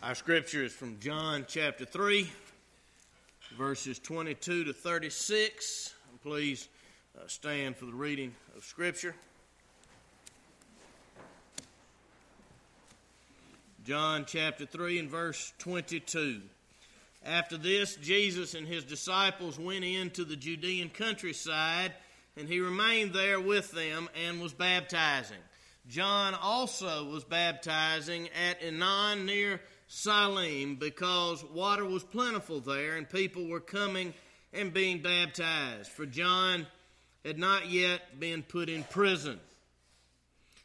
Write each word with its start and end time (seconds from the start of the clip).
Our 0.00 0.14
scripture 0.14 0.62
is 0.62 0.72
from 0.72 1.00
John 1.00 1.44
chapter 1.48 1.84
3, 1.84 2.30
verses 3.56 3.98
22 3.98 4.64
to 4.64 4.72
36. 4.72 5.92
Please 6.22 6.68
uh, 7.16 7.26
stand 7.26 7.76
for 7.76 7.86
the 7.86 7.92
reading 7.92 8.32
of 8.56 8.62
scripture. 8.64 9.16
John 13.84 14.24
chapter 14.24 14.66
3 14.66 15.00
and 15.00 15.10
verse 15.10 15.52
22. 15.58 16.42
After 17.26 17.56
this, 17.56 17.96
Jesus 17.96 18.54
and 18.54 18.68
his 18.68 18.84
disciples 18.84 19.58
went 19.58 19.84
into 19.84 20.24
the 20.24 20.36
Judean 20.36 20.90
countryside, 20.90 21.92
and 22.36 22.48
he 22.48 22.60
remained 22.60 23.14
there 23.14 23.40
with 23.40 23.72
them 23.72 24.08
and 24.14 24.40
was 24.40 24.54
baptizing. 24.54 25.38
John 25.88 26.34
also 26.34 27.10
was 27.10 27.24
baptizing 27.24 28.28
at 28.28 28.62
Aenon 28.62 29.26
near 29.26 29.60
Salim 29.88 30.76
because 30.76 31.42
water 31.44 31.84
was 31.84 32.04
plentiful 32.04 32.60
there 32.60 32.96
and 32.96 33.08
people 33.08 33.48
were 33.48 33.60
coming 33.60 34.12
and 34.52 34.72
being 34.72 35.02
baptized, 35.02 35.90
for 35.90 36.06
John 36.06 36.66
had 37.24 37.38
not 37.38 37.70
yet 37.70 38.20
been 38.20 38.42
put 38.42 38.68
in 38.68 38.84
prison. 38.84 39.40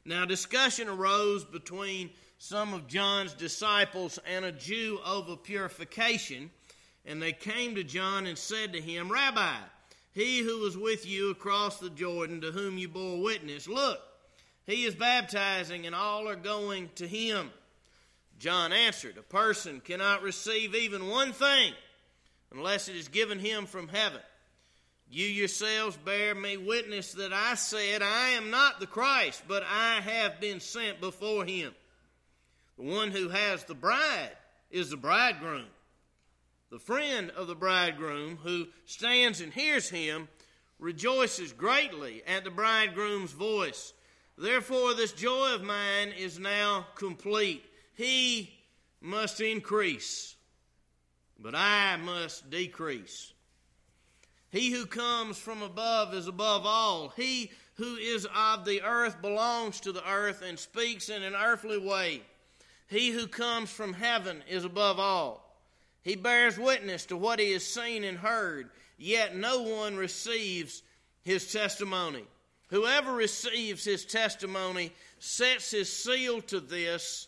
Now, 0.06 0.26
discussion 0.26 0.90
arose 0.90 1.46
between 1.46 2.10
some 2.38 2.74
of 2.74 2.88
John's 2.88 3.34
disciples 3.34 4.20
and 4.28 4.44
a 4.44 4.52
Jew 4.52 5.00
over 5.06 5.38
purification, 5.38 6.52
and 7.06 7.22
they 7.22 7.32
came 7.32 7.76
to 7.76 7.84
John 7.84 8.26
and 8.26 8.38
said 8.38 8.74
to 8.74 8.82
him, 8.82 9.10
Rabbi, 9.10 9.56
he 10.14 10.42
who 10.42 10.60
was 10.60 10.78
with 10.78 11.08
you 11.08 11.32
across 11.32 11.80
the 11.80 11.90
Jordan, 11.90 12.42
to 12.42 12.52
whom 12.52 12.78
you 12.78 12.90
bore 12.90 13.22
witness, 13.22 13.68
look, 13.68 14.00
he 14.66 14.84
is 14.84 14.96
baptizing, 14.96 15.86
and 15.86 15.96
all 15.96 16.28
are 16.28 16.36
going 16.36 16.90
to 16.96 17.08
him. 17.08 17.50
John 18.40 18.74
answered, 18.74 19.18
A 19.18 19.22
person 19.22 19.80
cannot 19.80 20.24
receive 20.24 20.76
even 20.76 21.08
one 21.08 21.34
thing 21.34 21.74
unless 22.52 22.88
it 22.88 22.96
is 22.96 23.08
given 23.08 23.40
him 23.40 23.66
from 23.66 23.88
heaven. 23.88 24.22
You 25.10 25.26
yourselves 25.26 25.98
bear 25.98 26.34
me 26.34 26.58
witness 26.58 27.14
that 27.14 27.34
I 27.34 27.56
said, 27.56 28.02
I 28.02 28.30
am 28.30 28.50
not 28.50 28.80
the 28.80 28.88
Christ, 28.88 29.44
but 29.48 29.64
I 29.64 30.02
have 30.02 30.40
been 30.40 30.60
sent 30.60 31.00
before 31.00 31.46
him. 31.46 31.74
The 32.78 32.84
one 32.84 33.12
who 33.12 33.30
has 33.30 33.64
the 33.64 33.76
bride 33.76 34.32
is 34.72 34.90
the 34.90 34.98
bridegroom. 34.98 35.68
The 36.72 36.80
friend 36.80 37.30
of 37.32 37.46
the 37.46 37.56
bridegroom 37.56 38.38
who 38.38 38.68
stands 38.86 39.42
and 39.42 39.54
hears 39.54 39.90
him 39.90 40.28
rejoices 40.80 41.54
greatly 41.54 42.24
at 42.26 42.44
the 42.44 42.50
bridegroom's 42.50 43.32
voice. 43.32 43.94
Therefore, 44.36 44.96
this 44.96 45.14
joy 45.14 45.54
of 45.54 45.62
mine 45.62 46.12
is 46.18 46.40
now 46.40 46.88
complete. 46.96 47.64
He 47.96 48.54
must 49.02 49.42
increase, 49.42 50.36
but 51.40 51.54
I 51.56 51.98
must 51.98 52.50
decrease. 52.50 53.34
He 54.50 54.72
who 54.72 54.86
comes 54.86 55.38
from 55.38 55.62
above 55.62 56.14
is 56.14 56.28
above 56.28 56.66
all. 56.66 57.14
He 57.16 57.52
who 57.76 57.96
is 57.96 58.28
of 58.36 58.66
the 58.66 58.82
earth 58.84 59.22
belongs 59.22 59.80
to 59.82 59.92
the 59.92 60.08
earth 60.08 60.44
and 60.44 60.60
speaks 60.60 61.10
in 61.10 61.24
an 61.24 61.34
earthly 61.34 61.80
way. 61.80 62.22
He 62.88 63.10
who 63.10 63.28
comes 63.28 63.72
from 63.72 63.94
heaven 63.94 64.44
is 64.48 64.64
above 64.64 65.00
all. 65.00 65.44
He 66.04 66.16
bears 66.16 66.58
witness 66.58 67.06
to 67.08 67.18
what 67.18 67.40
he 67.40 67.54
has 67.54 67.66
seen 67.66 68.04
and 68.04 68.18
heard, 68.18 68.70
yet 68.98 69.36
no 69.36 69.64
one 69.64 69.96
receives 69.96 70.84
his 71.24 71.52
testimony. 71.52 72.26
Whoever 72.70 73.14
receives 73.14 73.84
his 73.84 74.06
testimony 74.06 74.92
sets 75.20 75.72
his 75.72 75.92
seal 75.92 76.42
to 76.42 76.60
this 76.60 77.28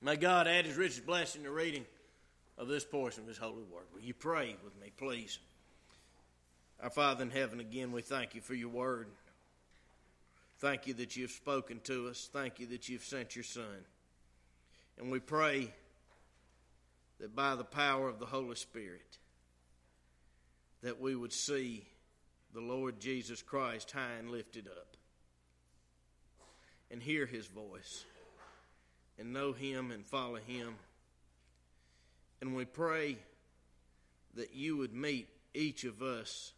May 0.00 0.16
God 0.16 0.46
add 0.46 0.64
his 0.64 0.76
richest 0.76 1.06
blessing 1.06 1.42
to 1.42 1.50
reading 1.50 1.84
of 2.56 2.68
this 2.68 2.84
portion 2.84 3.22
of 3.22 3.28
his 3.28 3.38
holy 3.38 3.64
word. 3.64 3.86
Will 3.92 4.02
you 4.02 4.14
pray 4.14 4.56
with 4.64 4.78
me, 4.80 4.92
please? 4.96 5.38
Our 6.80 6.90
Father 6.90 7.22
in 7.22 7.30
heaven, 7.30 7.58
again, 7.58 7.90
we 7.90 8.02
thank 8.02 8.34
you 8.34 8.40
for 8.40 8.54
your 8.54 8.68
word. 8.68 9.08
Thank 10.58 10.86
you 10.86 10.94
that 10.94 11.16
you've 11.16 11.32
spoken 11.32 11.80
to 11.84 12.08
us. 12.08 12.28
Thank 12.32 12.60
you 12.60 12.66
that 12.68 12.88
you've 12.88 13.04
sent 13.04 13.34
your 13.34 13.44
Son. 13.44 13.84
And 14.98 15.10
we 15.10 15.18
pray 15.18 15.72
that 17.18 17.34
by 17.34 17.56
the 17.56 17.64
power 17.64 18.08
of 18.08 18.20
the 18.20 18.26
Holy 18.26 18.56
Spirit, 18.56 19.18
that 20.82 21.00
we 21.00 21.16
would 21.16 21.32
see 21.32 21.84
the 22.54 22.60
Lord 22.60 23.00
Jesus 23.00 23.42
Christ 23.42 23.90
high 23.90 24.14
and 24.18 24.30
lifted 24.30 24.68
up 24.68 24.96
and 26.90 27.02
hear 27.02 27.26
his 27.26 27.46
voice 27.46 28.04
and 29.18 29.32
know 29.32 29.52
him 29.52 29.90
and 29.90 30.06
follow 30.06 30.36
him. 30.36 30.74
And 32.40 32.54
we 32.54 32.64
pray 32.64 33.18
that 34.34 34.54
you 34.54 34.76
would 34.76 34.94
meet 34.94 35.28
each 35.54 35.84
of 35.84 36.02
us 36.02 36.52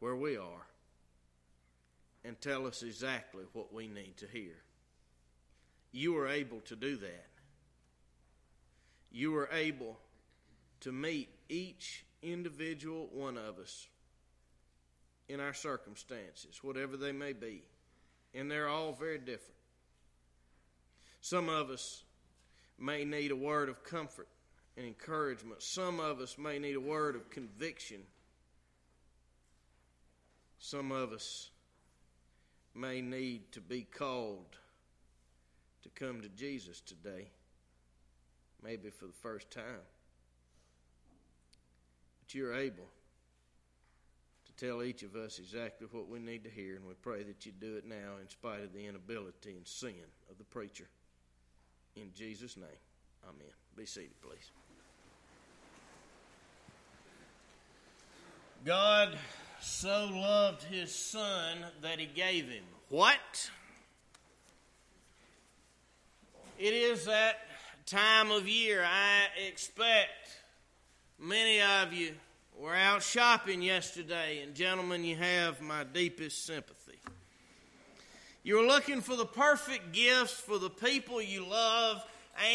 where 0.00 0.16
we 0.16 0.36
are 0.36 0.66
and 2.24 2.40
tell 2.40 2.66
us 2.66 2.82
exactly 2.82 3.44
what 3.52 3.72
we 3.72 3.86
need 3.86 4.16
to 4.16 4.26
hear. 4.26 4.56
You 5.92 6.16
are 6.18 6.28
able 6.28 6.60
to 6.62 6.76
do 6.76 6.96
that. 6.96 7.26
You 9.12 9.36
are 9.36 9.48
able 9.52 9.96
to 10.80 10.90
meet 10.90 11.28
each 11.48 12.04
individual 12.22 13.08
one 13.12 13.36
of 13.36 13.58
us 13.58 13.86
in 15.28 15.38
our 15.40 15.54
circumstances, 15.54 16.58
whatever 16.62 16.96
they 16.96 17.12
may 17.12 17.32
be. 17.32 17.62
And 18.34 18.50
they're 18.50 18.68
all 18.68 18.92
very 18.92 19.18
different. 19.18 19.53
Some 21.24 21.48
of 21.48 21.70
us 21.70 22.02
may 22.78 23.02
need 23.02 23.30
a 23.30 23.36
word 23.36 23.70
of 23.70 23.82
comfort 23.82 24.28
and 24.76 24.84
encouragement. 24.84 25.62
Some 25.62 25.98
of 25.98 26.20
us 26.20 26.36
may 26.36 26.58
need 26.58 26.76
a 26.76 26.80
word 26.80 27.16
of 27.16 27.30
conviction. 27.30 28.02
Some 30.58 30.92
of 30.92 31.14
us 31.14 31.48
may 32.74 33.00
need 33.00 33.52
to 33.52 33.62
be 33.62 33.84
called 33.84 34.58
to 35.84 35.88
come 35.88 36.20
to 36.20 36.28
Jesus 36.28 36.82
today, 36.82 37.30
maybe 38.62 38.90
for 38.90 39.06
the 39.06 39.12
first 39.14 39.50
time. 39.50 39.86
But 42.20 42.34
you're 42.34 42.54
able 42.54 42.90
to 44.44 44.66
tell 44.66 44.82
each 44.82 45.02
of 45.02 45.16
us 45.16 45.38
exactly 45.38 45.86
what 45.90 46.06
we 46.06 46.18
need 46.18 46.44
to 46.44 46.50
hear, 46.50 46.76
and 46.76 46.84
we 46.84 46.92
pray 47.00 47.22
that 47.22 47.46
you 47.46 47.52
do 47.52 47.76
it 47.76 47.86
now 47.86 48.18
in 48.20 48.28
spite 48.28 48.62
of 48.62 48.74
the 48.74 48.86
inability 48.86 49.56
and 49.56 49.66
sin 49.66 49.94
of 50.30 50.36
the 50.36 50.44
preacher. 50.44 50.86
In 51.96 52.10
Jesus' 52.14 52.56
name, 52.56 52.66
amen. 53.24 53.52
Be 53.76 53.86
seated, 53.86 54.20
please. 54.20 54.50
God 58.64 59.18
so 59.60 60.08
loved 60.12 60.62
his 60.64 60.94
son 60.94 61.58
that 61.82 61.98
he 61.98 62.06
gave 62.06 62.48
him. 62.48 62.64
What? 62.88 63.50
It 66.58 66.72
is 66.72 67.04
that 67.06 67.36
time 67.86 68.30
of 68.30 68.48
year. 68.48 68.82
I 68.84 69.26
expect 69.48 70.38
many 71.18 71.60
of 71.60 71.92
you 71.92 72.14
we're 72.56 72.74
out 72.74 73.02
shopping 73.02 73.62
yesterday, 73.62 74.40
and 74.42 74.54
gentlemen, 74.54 75.02
you 75.02 75.16
have 75.16 75.60
my 75.60 75.82
deepest 75.82 76.46
sympathy. 76.46 76.83
You're 78.46 78.66
looking 78.66 79.00
for 79.00 79.16
the 79.16 79.24
perfect 79.24 79.92
gifts 79.92 80.34
for 80.34 80.58
the 80.58 80.68
people 80.68 81.22
you 81.22 81.46
love 81.46 82.04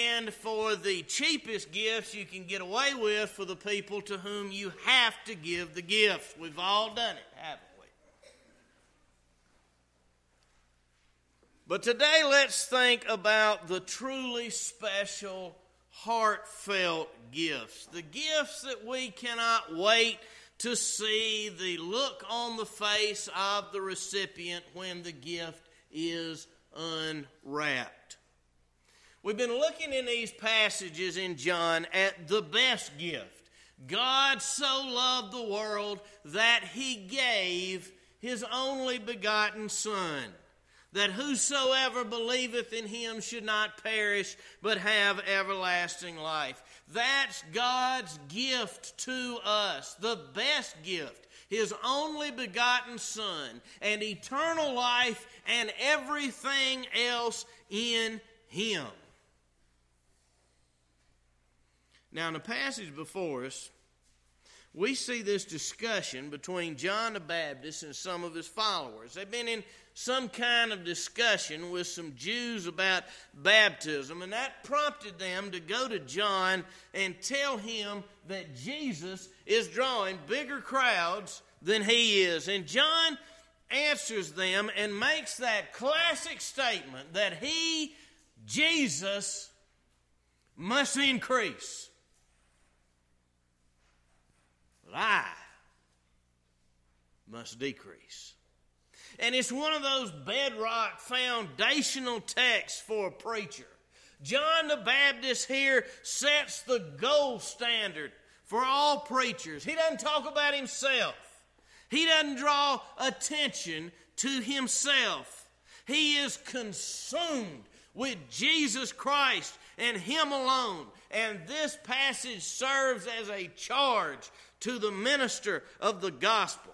and 0.08 0.32
for 0.32 0.76
the 0.76 1.02
cheapest 1.02 1.72
gifts 1.72 2.14
you 2.14 2.26
can 2.26 2.44
get 2.44 2.62
away 2.62 2.94
with 2.94 3.32
for 3.32 3.44
the 3.44 3.56
people 3.56 4.00
to 4.04 4.20
whom 4.20 4.52
you 4.52 4.72
have 4.86 5.16
to 5.26 5.34
give 5.34 5.74
the 5.74 5.82
gifts. 5.82 6.36
We've 6.40 6.60
all 6.60 6.94
done 6.94 7.16
it, 7.16 7.24
haven't 7.36 7.64
we? 7.80 7.88
But 11.68 11.82
today, 11.82 12.22
let's 12.24 12.68
think 12.68 13.04
about 13.10 13.68
the 13.68 13.80
truly 13.80 14.52
special 14.52 15.56
heartfelt 15.90 17.10
gifts, 17.32 17.88
the 17.88 18.04
gifts 18.04 18.62
that 18.62 18.86
we 18.86 19.10
cannot 19.10 19.76
wait 19.76 20.20
to 20.60 20.76
see 20.76 21.50
the 21.50 21.78
look 21.80 22.24
on 22.30 22.58
the 22.58 22.66
face 22.66 23.28
of 23.36 23.72
the 23.72 23.82
recipient 23.82 24.64
when 24.76 25.02
the 25.02 25.12
gift 25.12 25.69
is 25.92 26.48
unwrapped. 26.76 28.18
We've 29.22 29.38
been 29.38 29.58
looking 29.58 29.94
in 29.94 30.06
these 30.06 30.32
passages 30.32 31.18
in 31.18 31.36
John 31.36 31.86
at 31.94 32.28
the 32.28 32.42
best 32.42 32.98
gift. 32.98 33.50
God 33.88 34.42
so 34.42 34.84
loved 34.88 35.34
the 35.34 35.50
world 35.50 36.00
that 36.26 36.64
he 36.74 36.96
gave 36.96 37.92
his 38.20 38.46
only 38.52 38.98
begotten 38.98 39.70
Son, 39.70 40.24
that 40.92 41.12
whosoever 41.12 42.04
believeth 42.04 42.74
in 42.74 42.88
him 42.88 43.22
should 43.22 43.46
not 43.46 43.82
perish, 43.84 44.36
but 44.62 44.78
have 44.78 45.20
everlasting 45.20 46.18
life. 46.18 46.62
That's 46.92 47.44
God's 47.54 48.20
gift 48.28 48.98
to 49.00 49.38
us, 49.46 49.94
the 49.96 50.20
best 50.34 50.76
gift. 50.84 51.28
His 51.50 51.74
only 51.84 52.30
begotten 52.30 53.00
Son, 53.00 53.62
and 53.82 54.04
eternal 54.04 54.74
life, 54.74 55.26
and 55.50 55.74
everything 55.82 56.86
else 57.10 57.46
in 57.70 58.22
Him. 58.48 58.86
Now, 62.12 62.28
in 62.28 62.34
the 62.34 62.40
passage 62.40 62.96
before 62.96 63.46
us, 63.46 63.70
we 64.74 64.94
see 64.94 65.22
this 65.22 65.46
discussion 65.46 66.30
between 66.30 66.78
John 66.78 67.14
the 67.14 67.20
Baptist 67.20 67.84
and 67.84 67.96
some 67.96 68.24
of 68.24 68.36
his 68.36 68.48
followers. 68.48 69.14
They've 69.14 69.30
been 69.30 69.48
in 69.48 69.64
some 69.96 70.30
kind 70.30 70.72
of 70.72 70.86
discussion 70.86 71.72
with 71.72 71.88
some 71.88 72.14
Jews 72.16 72.68
about 72.68 73.04
baptism, 73.34 74.22
and 74.22 74.32
that 74.32 74.64
prompted 74.64 75.20
them 75.20 75.52
to 75.52 75.60
go 75.60 75.88
to 75.88 76.00
John 76.00 76.64
and 76.94 77.20
tell 77.22 77.58
him 77.58 78.04
that 78.28 78.56
Jesus 78.56 79.30
is 79.46 79.68
drawing 79.68 80.18
bigger 80.28 80.62
crowds 80.62 81.42
than 81.62 81.84
he 81.84 82.22
is. 82.22 82.48
And 82.48 82.66
John 82.66 83.18
answers 83.72 84.34
them 84.34 84.70
and 84.76 84.98
makes 84.98 85.38
that 85.38 85.74
classic 85.74 86.42
statement 86.42 87.14
that 87.14 87.34
he, 87.42 87.94
Jesus, 88.46 89.50
must 90.56 90.98
increase. 90.98 91.90
But 94.86 94.96
I 94.96 95.26
must 97.30 97.60
decrease. 97.60 98.34
And 99.20 99.36
it's 99.36 99.52
one 99.52 99.74
of 99.74 99.82
those 99.82 100.12
bedrock 100.12 101.00
foundational 101.00 102.22
texts 102.22 102.82
for 102.82 103.08
a 103.08 103.12
preacher. 103.12 103.68
John 104.22 104.68
the 104.68 104.78
Baptist 104.78 105.48
here 105.48 105.86
sets 106.04 106.62
the 106.64 106.94
gold 106.98 107.42
standard 107.42 108.12
for 108.44 108.64
all 108.64 109.02
preachers. 109.02 109.64
He 109.64 109.76
doesn't 109.76 110.00
talk 110.00 110.30
about 110.30 110.54
himself, 110.54 111.16
he 111.90 112.06
doesn't 112.06 112.38
draw 112.38 112.82
attention 113.00 113.92
to 114.18 114.42
himself. 114.42 115.50
He 115.86 116.18
is 116.18 116.38
consumed 116.38 117.64
with 117.96 118.18
Jesus 118.30 118.92
Christ 118.92 119.58
and 119.78 119.98
Him 119.98 120.32
alone. 120.32 120.86
And 121.12 121.40
this 121.48 121.78
passage 121.84 122.44
serves 122.44 123.08
as 123.20 123.30
a 123.30 123.48
charge 123.56 124.30
to 124.62 124.78
the 124.78 124.92
minister 124.92 125.64
of 125.82 126.02
the 126.02 126.12
gospel. 126.12 126.74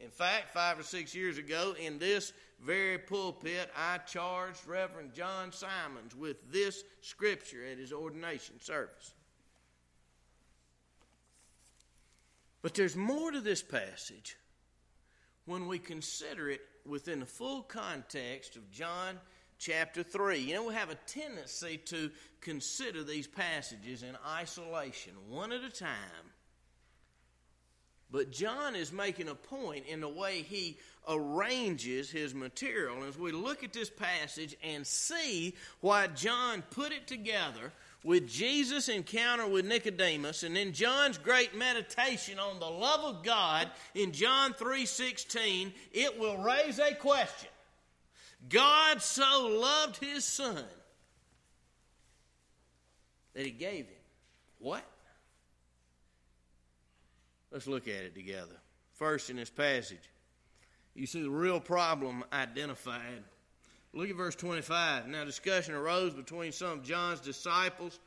In 0.00 0.10
fact, 0.10 0.50
five 0.50 0.78
or 0.78 0.84
six 0.84 1.14
years 1.14 1.38
ago, 1.38 1.74
in 1.78 1.98
this 1.98 2.32
very 2.64 2.98
pulpit, 2.98 3.70
I 3.76 3.98
charged 3.98 4.66
Reverend 4.66 5.12
John 5.12 5.52
Simons 5.52 6.16
with 6.16 6.36
this 6.50 6.82
scripture 7.02 7.64
at 7.70 7.78
his 7.78 7.92
ordination 7.92 8.60
service. 8.60 9.12
But 12.62 12.74
there's 12.74 12.96
more 12.96 13.30
to 13.30 13.40
this 13.40 13.62
passage 13.62 14.36
when 15.44 15.66
we 15.66 15.78
consider 15.78 16.50
it 16.50 16.60
within 16.84 17.20
the 17.20 17.26
full 17.26 17.62
context 17.62 18.56
of 18.56 18.70
John 18.70 19.18
chapter 19.58 20.02
3. 20.02 20.38
You 20.38 20.54
know, 20.54 20.64
we 20.64 20.74
have 20.74 20.90
a 20.90 20.96
tendency 21.06 21.76
to 21.86 22.10
consider 22.40 23.04
these 23.04 23.26
passages 23.26 24.02
in 24.02 24.16
isolation, 24.26 25.12
one 25.28 25.52
at 25.52 25.62
a 25.62 25.70
time. 25.70 26.32
But 28.10 28.30
John 28.30 28.74
is 28.74 28.90
making 28.90 29.28
a 29.28 29.34
point 29.34 29.86
in 29.86 30.00
the 30.00 30.08
way 30.08 30.40
he 30.40 30.78
arranges 31.06 32.10
his 32.10 32.34
material. 32.34 33.04
As 33.04 33.18
we 33.18 33.32
look 33.32 33.62
at 33.62 33.74
this 33.74 33.90
passage 33.90 34.56
and 34.62 34.86
see 34.86 35.54
why 35.80 36.06
John 36.06 36.62
put 36.70 36.92
it 36.92 37.06
together 37.06 37.72
with 38.04 38.28
Jesus' 38.28 38.88
encounter 38.88 39.46
with 39.46 39.66
Nicodemus 39.66 40.42
and 40.42 40.54
then 40.54 40.72
John's 40.72 41.18
great 41.18 41.56
meditation 41.56 42.38
on 42.38 42.60
the 42.60 42.70
love 42.70 43.00
of 43.04 43.24
God 43.24 43.70
in 43.94 44.12
John 44.12 44.54
3:16, 44.54 45.72
it 45.92 46.18
will 46.18 46.38
raise 46.38 46.78
a 46.78 46.94
question. 46.94 47.50
God 48.48 49.02
so 49.02 49.48
loved 49.48 49.96
his 49.96 50.24
son 50.24 50.64
that 53.34 53.44
he 53.44 53.50
gave 53.50 53.86
him 53.86 53.94
what? 54.58 54.84
Let's 57.50 57.66
look 57.66 57.88
at 57.88 58.02
it 58.02 58.14
together. 58.14 58.56
First, 58.94 59.30
in 59.30 59.36
this 59.36 59.50
passage, 59.50 60.10
you 60.94 61.06
see 61.06 61.22
the 61.22 61.30
real 61.30 61.60
problem 61.60 62.24
identified. 62.32 63.24
Look 63.94 64.10
at 64.10 64.16
verse 64.16 64.34
25. 64.34 65.08
Now, 65.08 65.24
discussion 65.24 65.74
arose 65.74 66.14
between 66.14 66.52
some 66.52 66.78
of 66.78 66.82
John's 66.82 67.20
disciples 67.20 67.98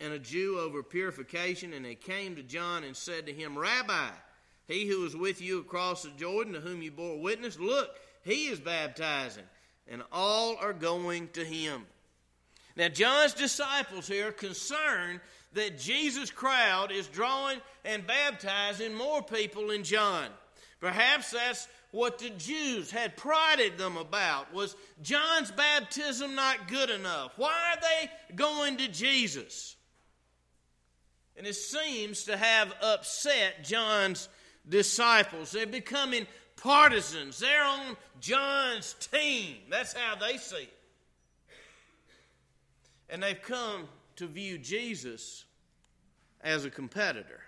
and 0.00 0.12
a 0.12 0.18
Jew 0.18 0.58
over 0.58 0.82
purification, 0.82 1.72
and 1.72 1.84
they 1.84 1.94
came 1.94 2.36
to 2.36 2.42
John 2.42 2.84
and 2.84 2.96
said 2.96 3.26
to 3.26 3.32
him, 3.32 3.58
Rabbi, 3.58 4.08
he 4.66 4.86
who 4.86 5.00
was 5.00 5.16
with 5.16 5.40
you 5.40 5.60
across 5.60 6.02
the 6.02 6.10
Jordan, 6.10 6.52
to 6.52 6.60
whom 6.60 6.82
you 6.82 6.90
bore 6.90 7.20
witness, 7.20 7.58
look, 7.58 7.90
he 8.24 8.46
is 8.46 8.60
baptizing, 8.60 9.44
and 9.88 10.02
all 10.12 10.56
are 10.60 10.72
going 10.72 11.28
to 11.28 11.44
him. 11.44 11.86
Now, 12.76 12.88
John's 12.88 13.34
disciples 13.34 14.06
here 14.06 14.28
are 14.28 14.32
concerned 14.32 15.20
that 15.54 15.78
Jesus' 15.78 16.30
crowd 16.30 16.92
is 16.92 17.08
drawing 17.08 17.60
and 17.84 18.06
baptizing 18.06 18.94
more 18.94 19.22
people 19.22 19.68
than 19.68 19.82
John. 19.82 20.28
Perhaps 20.80 21.32
that's 21.32 21.68
what 21.90 22.18
the 22.18 22.30
Jews 22.30 22.90
had 22.90 23.16
prided 23.16 23.78
them 23.78 23.96
about 23.96 24.52
was 24.52 24.76
John's 25.02 25.50
baptism 25.50 26.34
not 26.34 26.68
good 26.68 26.90
enough? 26.90 27.32
Why 27.36 27.74
are 27.74 27.80
they 27.80 28.34
going 28.36 28.76
to 28.78 28.88
Jesus? 28.88 29.76
And 31.36 31.46
it 31.46 31.54
seems 31.54 32.24
to 32.24 32.36
have 32.36 32.74
upset 32.82 33.64
John's 33.64 34.28
disciples. 34.68 35.50
They're 35.50 35.66
becoming 35.66 36.26
partisans. 36.56 37.38
They're 37.38 37.64
on 37.64 37.96
John's 38.20 38.94
team. 39.12 39.56
That's 39.70 39.92
how 39.92 40.16
they 40.16 40.36
see 40.36 40.56
it. 40.56 40.74
And 43.08 43.22
they've 43.22 43.40
come 43.40 43.88
to 44.16 44.26
view 44.26 44.58
Jesus 44.58 45.44
as 46.42 46.64
a 46.64 46.70
competitor. 46.70 47.40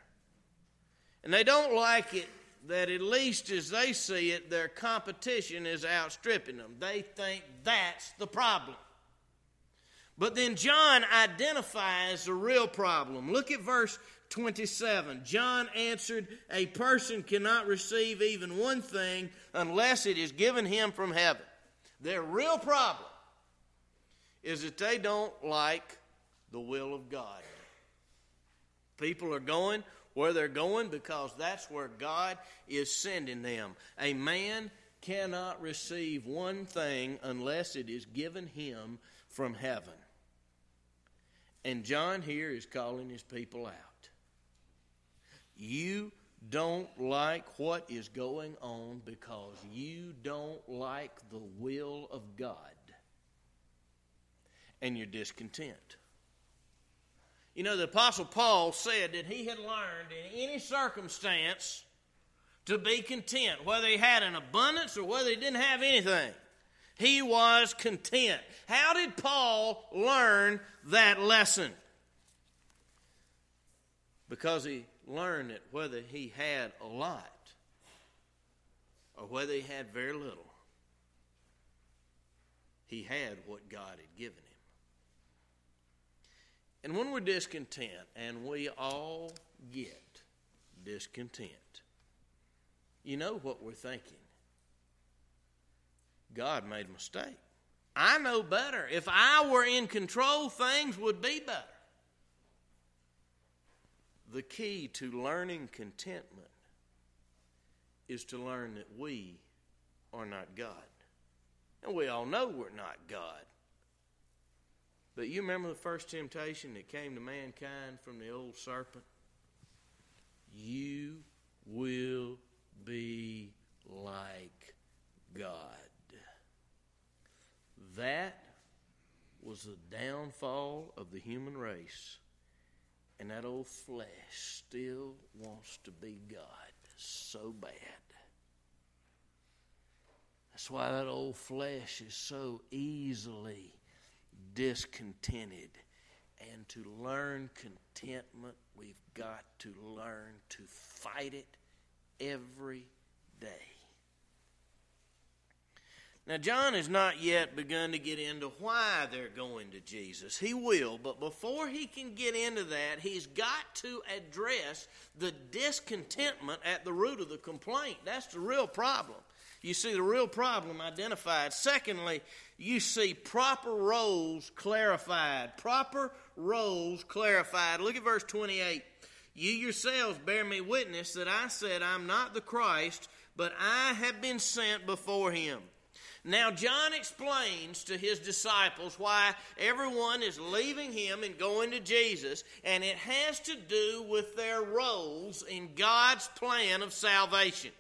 And 1.23 1.35
they 1.35 1.45
don't 1.45 1.75
like 1.75 2.15
it 2.15 2.29
that, 2.67 2.91
at 2.91 3.01
least 3.01 3.51
as 3.51 3.71
they 3.71 3.93
see 3.93 4.33
it, 4.33 4.51
their 4.51 4.69
competition 4.69 5.67
is 5.67 5.85
outstripping 5.85 6.59
them. 6.59 6.77
They 6.79 7.03
think 7.17 7.45
that's 7.65 8.13
the 8.19 8.27
problem. 8.27 8.77
But 10.19 10.35
then 10.35 10.55
John 10.55 11.03
identifies 11.05 12.27
the 12.27 12.35
real 12.35 12.69
problem. 12.69 13.33
Look 13.33 13.51
at 13.51 13.61
verse 13.61 13.99
27. 14.29 15.23
John 15.25 15.69
answered, 15.75 16.29
A 16.51 16.67
person 16.67 17.23
cannot 17.23 17.67
receive 17.67 18.21
even 18.21 18.59
one 18.59 18.83
thing 18.83 19.31
unless 19.55 20.07
it 20.07 20.19
is 20.19 20.33
given 20.33 20.67
him 20.67 20.93
from 20.93 21.11
heaven. 21.11 21.43
Their 22.01 22.23
real 22.23 22.59
problem 22.59 23.07
is 24.43 24.63
that 24.63 24.79
they 24.79 24.99
don't 24.99 25.33
like 25.43 25.99
the 26.53 26.61
will 26.61 26.95
of 26.95 27.09
God. 27.09 27.41
People 28.99 29.35
are 29.35 29.41
going 29.41 29.83
where 30.15 30.33
they're 30.33 30.49
going 30.49 30.89
because 30.89 31.33
that's 31.39 31.71
where 31.71 31.89
God 31.89 32.39
is 32.69 32.95
sending 32.95 33.43
them. 33.43 33.73
A 34.01 34.15
man 34.15 34.71
cannot 35.01 35.61
receive 35.63 36.27
one 36.27 36.67
thing 36.67 37.19
unless 37.23 37.77
it 37.77 37.89
is 37.89 38.05
given 38.05 38.47
him 38.49 38.99
from 39.29 39.55
heaven. 39.55 39.95
And 41.65 41.85
John 41.85 42.23
here 42.23 42.51
is 42.51 42.67
calling 42.67 43.09
his 43.09 43.23
people 43.23 43.67
out. 43.67 43.75
You 45.57 46.11
don't 46.49 46.89
like 46.99 47.45
what 47.59 47.85
is 47.91 48.09
going 48.09 48.57
on 48.63 49.03
because 49.05 49.57
you 49.71 50.15
don't 50.23 50.67
like 50.69 51.13
the 51.31 51.43
will 51.59 52.09
of 52.11 52.23
God. 52.37 52.57
And 54.81 54.97
you're 54.97 55.07
discontent. 55.07 55.97
You 57.55 57.65
know, 57.65 57.77
the 57.77 57.85
Apostle 57.85 58.25
Paul 58.25 58.73
said 58.73 59.13
that 59.13 59.27
he 59.27 59.47
had 59.47 59.59
learned 59.59 60.11
in 60.11 60.41
any 60.41 60.59
circumstance 60.59 61.85
to 62.67 62.79
be 62.79 63.03
content, 63.03 63.65
whether 63.65 63.87
he 63.87 63.97
had 63.97 64.23
an 64.23 64.37
abundance 64.37 64.97
or 64.97 65.05
whether 65.05 65.31
he 65.31 65.37
didn't 65.37 65.61
have 65.61 65.83
anything. 65.83 66.33
He 66.97 67.23
was 67.23 67.75
content. 67.75 68.41
How 68.69 68.93
did 68.93 69.17
Paul 69.17 69.85
learn 69.93 70.61
that 70.87 71.21
lesson? 71.21 71.73
Because 74.29 74.65
he 74.65 74.85
learned 75.07 75.51
it 75.51 75.63
whether 75.71 76.01
he 76.01 76.33
had 76.37 76.73
a 76.81 76.87
lot 76.87 77.27
or 79.17 79.27
whether 79.27 79.53
he 79.53 79.63
had 79.63 79.93
very 79.93 80.13
little. 80.13 80.47
He 82.87 83.03
had 83.03 83.39
what 83.47 83.69
God 83.69 83.91
had 83.91 84.19
given 84.19 84.39
him. 84.39 84.50
And 86.83 86.97
when 86.97 87.13
we're 87.13 87.21
discontent, 87.21 87.91
and 88.17 88.47
we 88.47 88.69
all 88.71 89.33
get 89.73 90.23
discontent, 90.85 91.51
you 93.05 93.17
know 93.17 93.39
what 93.43 93.63
we're 93.63 93.73
thinking. 93.73 94.17
God 96.35 96.67
made 96.67 96.87
a 96.87 96.93
mistake. 96.93 97.39
I 97.95 98.19
know 98.19 98.43
better. 98.43 98.87
If 98.91 99.09
I 99.09 99.47
were 99.51 99.65
in 99.65 99.87
control, 99.89 100.49
things 100.49 100.97
would 100.97 101.21
be 101.21 101.41
better. 101.41 101.65
The 104.33 104.43
key 104.43 104.89
to 104.95 105.11
learning 105.11 105.71
contentment 105.73 106.49
is 108.09 108.25
to 108.27 108.39
learn 108.39 108.75
that 108.75 108.89
we 108.99 109.41
are 110.13 110.27
not 110.27 110.55
God. 110.55 110.75
And 111.83 111.95
we 111.95 112.09
all 112.09 112.27
know 112.27 112.47
we're 112.47 112.71
not 112.71 112.97
God. 113.09 113.43
But 115.21 115.29
you 115.29 115.43
remember 115.43 115.69
the 115.69 115.75
first 115.75 116.09
temptation 116.09 116.73
that 116.73 116.89
came 116.89 117.15
to 117.15 117.21
mankind 117.21 118.01
from 118.03 118.19
the 118.19 118.31
old 118.31 118.57
serpent? 118.57 119.05
You 120.57 121.17
will 121.67 122.39
be 122.87 123.53
like 123.87 124.75
God. 125.39 125.77
That 127.97 128.43
was 129.43 129.65
the 129.65 129.77
downfall 129.95 130.95
of 130.97 131.13
the 131.13 131.21
human 131.21 131.55
race. 131.55 132.17
And 133.19 133.31
that 133.31 133.45
old 133.45 133.69
flesh 133.69 134.07
still 134.31 135.17
wants 135.39 135.81
to 135.85 135.91
be 135.91 136.23
God 136.33 136.41
so 136.97 137.55
bad. 137.61 137.71
That's 140.51 140.71
why 140.71 140.91
that 140.91 141.09
old 141.09 141.37
flesh 141.37 142.01
is 142.01 142.15
so 142.15 142.63
easily 142.71 143.75
discontented. 144.55 145.71
And 146.53 146.67
to 146.69 146.85
learn 147.01 147.51
contentment, 147.55 148.55
we've 148.75 149.03
got 149.15 149.45
to 149.61 149.75
learn 149.83 150.33
to 150.51 150.63
fight 150.67 151.35
it 151.35 151.57
every 152.21 152.87
day. 153.41 153.71
Now, 156.27 156.37
John 156.37 156.75
has 156.75 156.89
not 156.89 157.21
yet 157.21 157.57
begun 157.57 157.93
to 157.93 157.99
get 157.99 158.21
into 158.21 158.53
why 158.61 159.09
they're 159.11 159.29
going 159.29 159.71
to 159.71 159.81
Jesus. 159.81 160.39
He 160.39 160.55
will, 160.55 160.97
but 160.97 161.19
before 161.19 161.67
he 161.67 161.87
can 161.87 162.15
get 162.15 162.37
into 162.37 162.63
that, 162.65 163.01
he's 163.01 163.27
got 163.27 163.75
to 163.77 164.01
address 164.17 164.87
the 165.19 165.33
discontentment 165.51 166.61
at 166.65 166.85
the 166.85 166.93
root 166.93 167.21
of 167.21 167.31
the 167.31 167.39
complaint. 167.39 167.97
That's 168.05 168.29
the 168.29 168.39
real 168.39 168.69
problem. 168.69 169.19
You 169.63 169.75
see 169.75 169.93
the 169.93 170.03
real 170.03 170.27
problem 170.27 170.81
identified. 170.81 171.53
Secondly, 171.53 172.23
you 172.57 172.81
see 172.81 173.13
proper 173.13 173.71
roles 173.71 174.51
clarified. 174.57 175.57
Proper 175.59 176.13
roles 176.37 177.05
clarified. 177.05 177.81
Look 177.81 177.97
at 177.97 178.05
verse 178.05 178.25
28. 178.25 178.83
You 179.35 179.51
yourselves 179.51 180.19
bear 180.19 180.45
me 180.45 180.61
witness 180.61 181.13
that 181.15 181.29
I 181.29 181.49
said, 181.49 181.83
I'm 181.83 182.07
not 182.07 182.35
the 182.35 182.41
Christ, 182.41 183.09
but 183.37 183.53
I 183.61 183.93
have 183.95 184.21
been 184.21 184.39
sent 184.39 184.87
before 184.87 185.31
him. 185.31 185.61
Now, 186.25 186.51
John 186.51 186.93
explains 186.93 187.85
to 187.85 187.97
his 187.97 188.19
disciples 188.19 188.99
why 188.99 189.33
everyone 189.59 190.23
is 190.23 190.39
leaving 190.39 190.93
him 190.93 191.23
and 191.23 191.39
going 191.39 191.71
to 191.71 191.81
Jesus, 191.81 192.45
and 192.63 192.85
it 192.85 192.97
has 192.97 193.41
to 193.41 193.57
do 193.57 194.05
with 194.07 194.37
their 194.37 194.61
roles 194.61 195.43
in 195.43 195.71
God's 195.75 196.29
plan 196.37 196.83
of 196.83 196.93
salvation. 196.93 197.71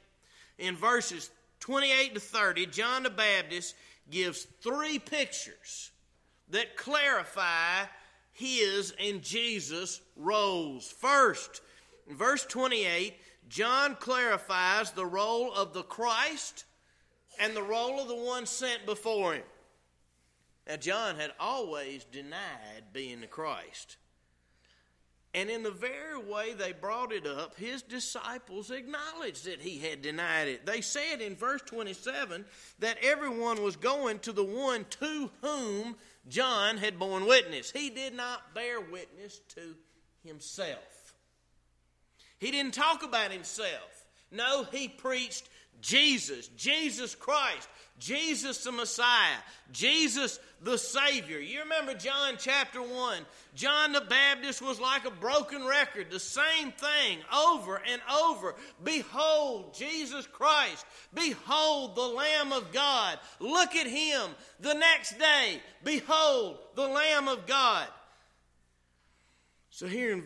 In 0.58 0.76
verses 0.76 1.30
28 1.70 2.14
to 2.14 2.20
30, 2.20 2.66
John 2.66 3.04
the 3.04 3.10
Baptist 3.10 3.76
gives 4.10 4.42
three 4.60 4.98
pictures 4.98 5.92
that 6.48 6.76
clarify 6.76 7.84
his 8.32 8.92
and 8.98 9.22
Jesus' 9.22 10.00
roles. 10.16 10.90
First, 10.90 11.60
in 12.08 12.16
verse 12.16 12.44
28, 12.44 13.14
John 13.48 13.94
clarifies 13.94 14.90
the 14.90 15.06
role 15.06 15.54
of 15.54 15.72
the 15.72 15.84
Christ 15.84 16.64
and 17.38 17.54
the 17.54 17.62
role 17.62 18.00
of 18.00 18.08
the 18.08 18.16
one 18.16 18.46
sent 18.46 18.84
before 18.84 19.34
him. 19.34 19.44
Now, 20.66 20.74
John 20.74 21.14
had 21.20 21.30
always 21.38 22.02
denied 22.02 22.92
being 22.92 23.20
the 23.20 23.28
Christ. 23.28 23.96
And 25.32 25.48
in 25.48 25.62
the 25.62 25.70
very 25.70 26.18
way 26.18 26.54
they 26.54 26.72
brought 26.72 27.12
it 27.12 27.24
up, 27.24 27.54
his 27.56 27.82
disciples 27.82 28.72
acknowledged 28.72 29.44
that 29.44 29.60
he 29.60 29.78
had 29.78 30.02
denied 30.02 30.48
it. 30.48 30.66
They 30.66 30.80
said 30.80 31.20
in 31.20 31.36
verse 31.36 31.62
27 31.66 32.44
that 32.80 32.98
everyone 33.00 33.62
was 33.62 33.76
going 33.76 34.18
to 34.20 34.32
the 34.32 34.44
one 34.44 34.86
to 35.00 35.30
whom 35.40 35.96
John 36.28 36.78
had 36.78 36.98
borne 36.98 37.26
witness. 37.26 37.70
He 37.70 37.90
did 37.90 38.14
not 38.14 38.54
bear 38.54 38.80
witness 38.80 39.40
to 39.54 39.76
himself, 40.24 41.14
he 42.38 42.50
didn't 42.50 42.74
talk 42.74 43.02
about 43.02 43.30
himself. 43.30 44.04
No, 44.32 44.64
he 44.64 44.86
preached 44.86 45.48
Jesus, 45.80 46.48
Jesus 46.56 47.14
Christ, 47.14 47.68
Jesus 47.98 48.64
the 48.64 48.72
Messiah, 48.72 49.36
Jesus 49.72 50.40
the 50.62 50.78
Savior. 50.78 51.38
You 51.38 51.60
remember 51.60 51.94
John 51.94 52.34
chapter 52.38 52.80
1. 52.80 53.18
John 53.54 53.92
the 53.92 54.00
Baptist 54.00 54.62
was 54.62 54.80
like 54.80 55.04
a 55.06 55.10
broken 55.10 55.66
record, 55.66 56.10
the 56.10 56.20
same 56.20 56.72
thing 56.72 57.18
over 57.34 57.80
and 57.90 58.00
over. 58.22 58.54
Behold, 58.82 59.74
Jesus 59.74 60.26
Christ. 60.26 60.84
Behold, 61.14 61.96
the 61.96 62.02
Lamb 62.02 62.52
of 62.52 62.72
God. 62.72 63.18
Look 63.38 63.74
at 63.74 63.86
him. 63.86 64.30
The 64.60 64.74
next 64.74 65.18
day, 65.18 65.60
behold, 65.84 66.58
the 66.74 66.88
Lamb 66.88 67.28
of 67.28 67.46
God. 67.46 67.86
So 69.70 69.86
here 69.86 70.12
in 70.12 70.22